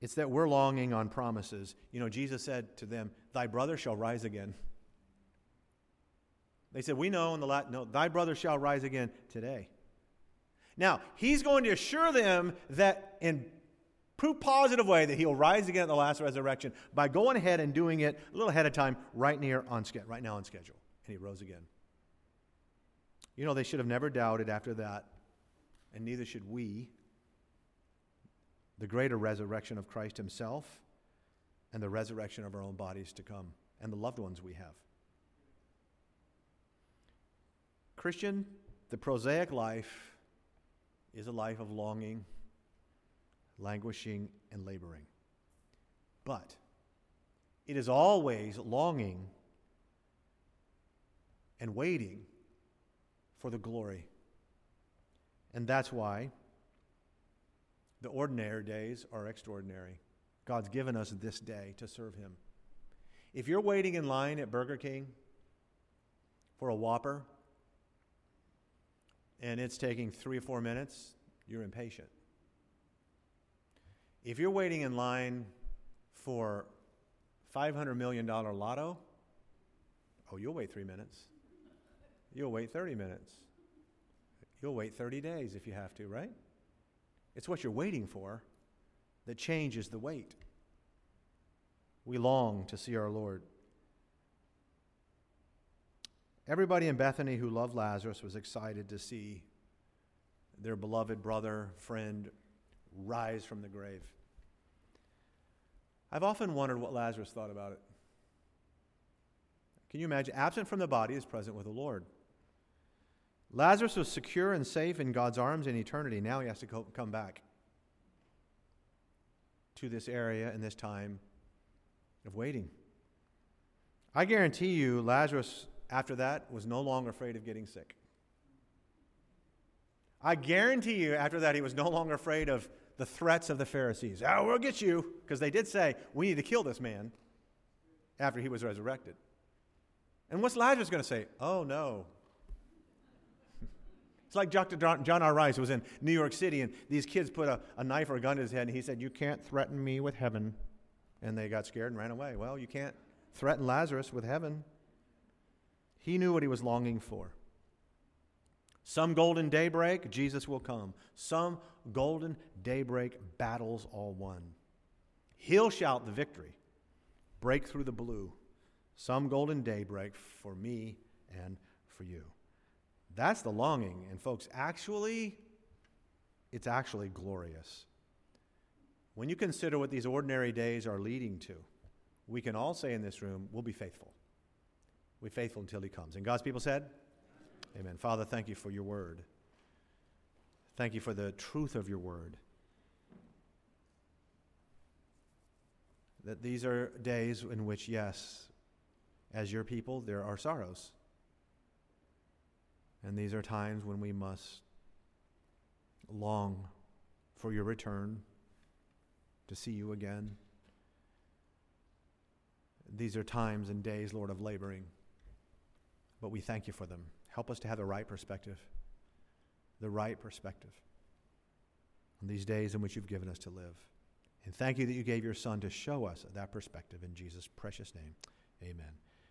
It's 0.00 0.14
that 0.14 0.30
we're 0.30 0.48
longing 0.48 0.92
on 0.92 1.08
promises. 1.08 1.74
You 1.90 2.00
know, 2.00 2.08
Jesus 2.08 2.44
said 2.44 2.76
to 2.76 2.86
them, 2.86 3.10
Thy 3.32 3.46
brother 3.46 3.76
shall 3.76 3.96
rise 3.96 4.24
again. 4.24 4.54
They 6.72 6.82
said, 6.82 6.96
We 6.96 7.10
know 7.10 7.34
in 7.34 7.40
the 7.40 7.46
Latin, 7.46 7.72
no, 7.72 7.84
thy 7.84 8.08
brother 8.08 8.34
shall 8.34 8.58
rise 8.58 8.84
again 8.84 9.10
today. 9.30 9.68
Now, 10.76 11.00
he's 11.16 11.42
going 11.42 11.64
to 11.64 11.70
assure 11.70 12.12
them 12.12 12.54
that 12.70 13.18
in 13.20 13.44
proof 14.16 14.40
positive 14.40 14.86
way 14.86 15.04
that 15.04 15.18
he'll 15.18 15.34
rise 15.34 15.68
again 15.68 15.82
at 15.82 15.88
the 15.88 15.94
last 15.94 16.20
resurrection 16.20 16.72
by 16.94 17.08
going 17.08 17.36
ahead 17.36 17.60
and 17.60 17.74
doing 17.74 18.00
it 18.00 18.18
a 18.32 18.36
little 18.36 18.48
ahead 18.48 18.66
of 18.66 18.72
time, 18.72 18.96
right 19.12 19.38
near 19.38 19.64
on 19.68 19.84
schedule, 19.84 20.08
right 20.08 20.22
now 20.22 20.36
on 20.36 20.44
schedule. 20.44 20.76
And 21.06 21.16
he 21.16 21.22
rose 21.22 21.42
again. 21.42 21.62
You 23.36 23.44
know, 23.44 23.54
they 23.54 23.62
should 23.62 23.80
have 23.80 23.86
never 23.86 24.10
doubted 24.10 24.48
after 24.48 24.74
that, 24.74 25.06
and 25.94 26.04
neither 26.04 26.24
should 26.24 26.48
we, 26.48 26.90
the 28.78 28.86
greater 28.86 29.16
resurrection 29.16 29.78
of 29.78 29.86
Christ 29.86 30.16
himself 30.16 30.81
and 31.72 31.82
the 31.82 31.88
resurrection 31.88 32.44
of 32.44 32.54
our 32.54 32.62
own 32.62 32.74
bodies 32.74 33.12
to 33.14 33.22
come 33.22 33.46
and 33.80 33.92
the 33.92 33.96
loved 33.96 34.18
ones 34.18 34.42
we 34.42 34.54
have. 34.54 34.74
Christian, 37.96 38.44
the 38.90 38.96
prosaic 38.96 39.52
life 39.52 40.12
is 41.14 41.26
a 41.26 41.32
life 41.32 41.60
of 41.60 41.70
longing, 41.70 42.24
languishing, 43.58 44.28
and 44.50 44.66
laboring. 44.66 45.02
But 46.24 46.54
it 47.66 47.76
is 47.76 47.88
always 47.88 48.58
longing 48.58 49.28
and 51.60 51.74
waiting 51.74 52.22
for 53.38 53.50
the 53.50 53.58
glory. 53.58 54.04
And 55.54 55.66
that's 55.66 55.92
why 55.92 56.30
the 58.00 58.08
ordinary 58.08 58.64
days 58.64 59.06
are 59.12 59.28
extraordinary. 59.28 59.98
God's 60.44 60.68
given 60.68 60.96
us 60.96 61.10
this 61.10 61.38
day 61.40 61.74
to 61.78 61.86
serve 61.86 62.14
Him. 62.14 62.32
If 63.32 63.48
you're 63.48 63.60
waiting 63.60 63.94
in 63.94 64.08
line 64.08 64.38
at 64.38 64.50
Burger 64.50 64.76
King 64.76 65.08
for 66.58 66.68
a 66.68 66.74
Whopper 66.74 67.22
and 69.40 69.60
it's 69.60 69.78
taking 69.78 70.10
three 70.10 70.38
or 70.38 70.40
four 70.42 70.60
minutes, 70.60 71.14
you're 71.48 71.62
impatient. 71.62 72.08
If 74.24 74.38
you're 74.38 74.50
waiting 74.50 74.82
in 74.82 74.96
line 74.96 75.46
for 76.14 76.66
$500 77.54 77.96
million 77.96 78.26
lotto, 78.26 78.98
oh, 80.30 80.36
you'll 80.36 80.54
wait 80.54 80.72
three 80.72 80.84
minutes. 80.84 81.18
You'll 82.34 82.52
wait 82.52 82.72
30 82.72 82.94
minutes. 82.94 83.32
You'll 84.60 84.74
wait 84.74 84.96
30 84.96 85.20
days 85.20 85.54
if 85.54 85.66
you 85.66 85.72
have 85.72 85.94
to, 85.94 86.06
right? 86.06 86.30
It's 87.34 87.48
what 87.48 87.62
you're 87.64 87.72
waiting 87.72 88.06
for 88.06 88.42
that 89.26 89.36
changes 89.36 89.88
the 89.88 89.98
wait. 89.98 90.34
We 92.04 92.18
long 92.18 92.66
to 92.66 92.76
see 92.76 92.96
our 92.96 93.08
Lord. 93.08 93.42
Everybody 96.48 96.88
in 96.88 96.96
Bethany 96.96 97.36
who 97.36 97.48
loved 97.48 97.74
Lazarus 97.74 98.22
was 98.22 98.34
excited 98.34 98.88
to 98.88 98.98
see 98.98 99.42
their 100.60 100.76
beloved 100.76 101.22
brother, 101.22 101.70
friend, 101.76 102.30
rise 103.04 103.44
from 103.44 103.62
the 103.62 103.68
grave. 103.68 104.02
I've 106.10 106.24
often 106.24 106.54
wondered 106.54 106.78
what 106.78 106.92
Lazarus 106.92 107.30
thought 107.30 107.50
about 107.50 107.72
it. 107.72 107.80
Can 109.90 110.00
you 110.00 110.06
imagine? 110.06 110.34
Absent 110.34 110.66
from 110.66 110.78
the 110.78 110.88
body 110.88 111.14
is 111.14 111.24
present 111.24 111.56
with 111.56 111.66
the 111.66 111.72
Lord. 111.72 112.04
Lazarus 113.52 113.96
was 113.96 114.08
secure 114.08 114.52
and 114.52 114.66
safe 114.66 114.98
in 114.98 115.12
God's 115.12 115.38
arms 115.38 115.66
in 115.66 115.76
eternity. 115.76 116.20
Now 116.20 116.40
he 116.40 116.48
has 116.48 116.58
to 116.60 116.66
come 116.66 117.10
back 117.10 117.42
to 119.76 119.88
this 119.88 120.08
area 120.08 120.50
and 120.50 120.62
this 120.62 120.74
time 120.74 121.20
of 122.26 122.34
waiting. 122.34 122.68
I 124.14 124.24
guarantee 124.24 124.74
you, 124.74 125.00
Lazarus, 125.00 125.66
after 125.90 126.16
that, 126.16 126.52
was 126.52 126.66
no 126.66 126.80
longer 126.80 127.10
afraid 127.10 127.36
of 127.36 127.44
getting 127.44 127.66
sick. 127.66 127.96
I 130.22 130.34
guarantee 130.34 130.94
you, 130.94 131.14
after 131.14 131.40
that, 131.40 131.54
he 131.54 131.60
was 131.60 131.74
no 131.74 131.88
longer 131.88 132.14
afraid 132.14 132.48
of 132.48 132.68
the 132.96 133.06
threats 133.06 133.50
of 133.50 133.58
the 133.58 133.66
Pharisees. 133.66 134.22
Oh, 134.26 134.44
we'll 134.44 134.58
get 134.58 134.80
you. 134.80 135.14
Because 135.22 135.40
they 135.40 135.50
did 135.50 135.66
say, 135.66 135.94
we 136.14 136.28
need 136.28 136.36
to 136.36 136.42
kill 136.42 136.62
this 136.62 136.80
man 136.80 137.10
after 138.20 138.40
he 138.40 138.48
was 138.48 138.62
resurrected. 138.62 139.16
And 140.30 140.40
what's 140.42 140.56
Lazarus 140.56 140.90
going 140.90 141.02
to 141.02 141.08
say? 141.08 141.26
Oh, 141.40 141.64
no, 141.64 142.06
it's 144.32 144.36
like 144.38 144.50
Dr. 144.50 144.76
John 144.76 145.22
R. 145.22 145.34
Rice 145.34 145.58
was 145.58 145.68
in 145.68 145.82
New 146.00 146.10
York 146.10 146.32
City, 146.32 146.62
and 146.62 146.72
these 146.88 147.04
kids 147.04 147.28
put 147.28 147.50
a, 147.50 147.60
a 147.76 147.84
knife 147.84 148.08
or 148.08 148.16
a 148.16 148.20
gun 148.20 148.36
to 148.36 148.42
his 148.42 148.50
head, 148.50 148.66
and 148.66 148.74
he 148.74 148.80
said, 148.80 148.98
You 148.98 149.10
can't 149.10 149.44
threaten 149.44 149.84
me 149.84 150.00
with 150.00 150.14
heaven. 150.14 150.54
And 151.20 151.36
they 151.36 151.50
got 151.50 151.66
scared 151.66 151.92
and 151.92 151.98
ran 151.98 152.10
away. 152.10 152.36
Well, 152.36 152.56
you 152.56 152.66
can't 152.66 152.94
threaten 153.34 153.66
Lazarus 153.66 154.10
with 154.10 154.24
heaven. 154.24 154.64
He 155.98 156.16
knew 156.16 156.32
what 156.32 156.42
he 156.42 156.48
was 156.48 156.62
longing 156.62 156.98
for. 156.98 157.34
Some 158.84 159.12
golden 159.12 159.50
daybreak, 159.50 160.10
Jesus 160.10 160.48
will 160.48 160.60
come. 160.60 160.94
Some 161.14 161.58
golden 161.92 162.38
daybreak, 162.62 163.18
battles 163.36 163.86
all 163.92 164.14
won. 164.14 164.40
He'll 165.36 165.68
shout 165.68 166.06
the 166.06 166.12
victory, 166.12 166.54
break 167.42 167.68
through 167.68 167.84
the 167.84 167.92
blue. 167.92 168.32
Some 168.96 169.28
golden 169.28 169.60
daybreak 169.60 170.14
for 170.16 170.54
me 170.54 170.96
and 171.44 171.58
for 171.86 172.04
you. 172.04 172.22
That's 173.14 173.42
the 173.42 173.50
longing. 173.50 174.06
And, 174.10 174.20
folks, 174.20 174.48
actually, 174.52 175.38
it's 176.50 176.66
actually 176.66 177.08
glorious. 177.08 177.84
When 179.14 179.28
you 179.28 179.36
consider 179.36 179.78
what 179.78 179.90
these 179.90 180.06
ordinary 180.06 180.52
days 180.52 180.86
are 180.86 180.98
leading 180.98 181.38
to, 181.40 181.54
we 182.26 182.40
can 182.40 182.56
all 182.56 182.74
say 182.74 182.94
in 182.94 183.02
this 183.02 183.20
room, 183.20 183.48
we'll 183.52 183.62
be 183.62 183.72
faithful. 183.72 184.12
We'll 185.20 185.30
be 185.30 185.34
faithful 185.34 185.62
until 185.62 185.80
He 185.80 185.88
comes. 185.88 186.16
And 186.16 186.24
God's 186.24 186.42
people 186.42 186.60
said, 186.60 186.90
Amen. 187.78 187.96
Father, 187.98 188.24
thank 188.24 188.48
you 188.48 188.54
for 188.54 188.70
your 188.70 188.82
word. 188.82 189.22
Thank 190.76 190.94
you 190.94 191.00
for 191.00 191.14
the 191.14 191.32
truth 191.32 191.74
of 191.74 191.88
your 191.88 191.98
word. 191.98 192.36
That 196.24 196.42
these 196.42 196.64
are 196.64 196.92
days 197.02 197.42
in 197.42 197.66
which, 197.66 197.88
yes, 197.88 198.46
as 199.34 199.52
your 199.52 199.64
people, 199.64 200.00
there 200.00 200.22
are 200.22 200.36
sorrows. 200.36 200.92
And 203.04 203.16
these 203.16 203.34
are 203.34 203.42
times 203.42 203.84
when 203.84 204.00
we 204.00 204.12
must 204.12 204.60
long 206.08 206.66
for 207.36 207.52
your 207.52 207.64
return 207.64 208.22
to 209.48 209.56
see 209.56 209.72
you 209.72 209.92
again. 209.92 210.36
These 212.94 213.16
are 213.16 213.24
times 213.24 213.68
and 213.68 213.82
days, 213.82 214.12
Lord, 214.12 214.30
of 214.30 214.40
laboring, 214.40 214.84
but 216.20 216.28
we 216.28 216.40
thank 216.40 216.66
you 216.66 216.72
for 216.72 216.86
them. 216.86 217.04
Help 217.28 217.50
us 217.50 217.58
to 217.60 217.68
have 217.68 217.78
the 217.78 217.84
right 217.84 218.06
perspective, 218.06 218.60
the 219.80 219.90
right 219.90 220.20
perspective 220.20 220.72
on 222.20 222.28
these 222.28 222.44
days 222.44 222.74
in 222.74 222.80
which 222.80 222.94
you've 222.94 223.06
given 223.06 223.28
us 223.28 223.38
to 223.40 223.50
live. 223.50 223.74
And 224.44 224.54
thank 224.54 224.78
you 224.78 224.86
that 224.86 224.92
you 224.92 225.02
gave 225.02 225.24
your 225.24 225.34
Son 225.34 225.60
to 225.60 225.70
show 225.70 226.04
us 226.04 226.24
that 226.34 226.52
perspective 226.52 227.02
in 227.02 227.14
Jesus' 227.14 227.46
precious 227.46 227.94
name. 227.94 228.14
Amen. 228.62 229.11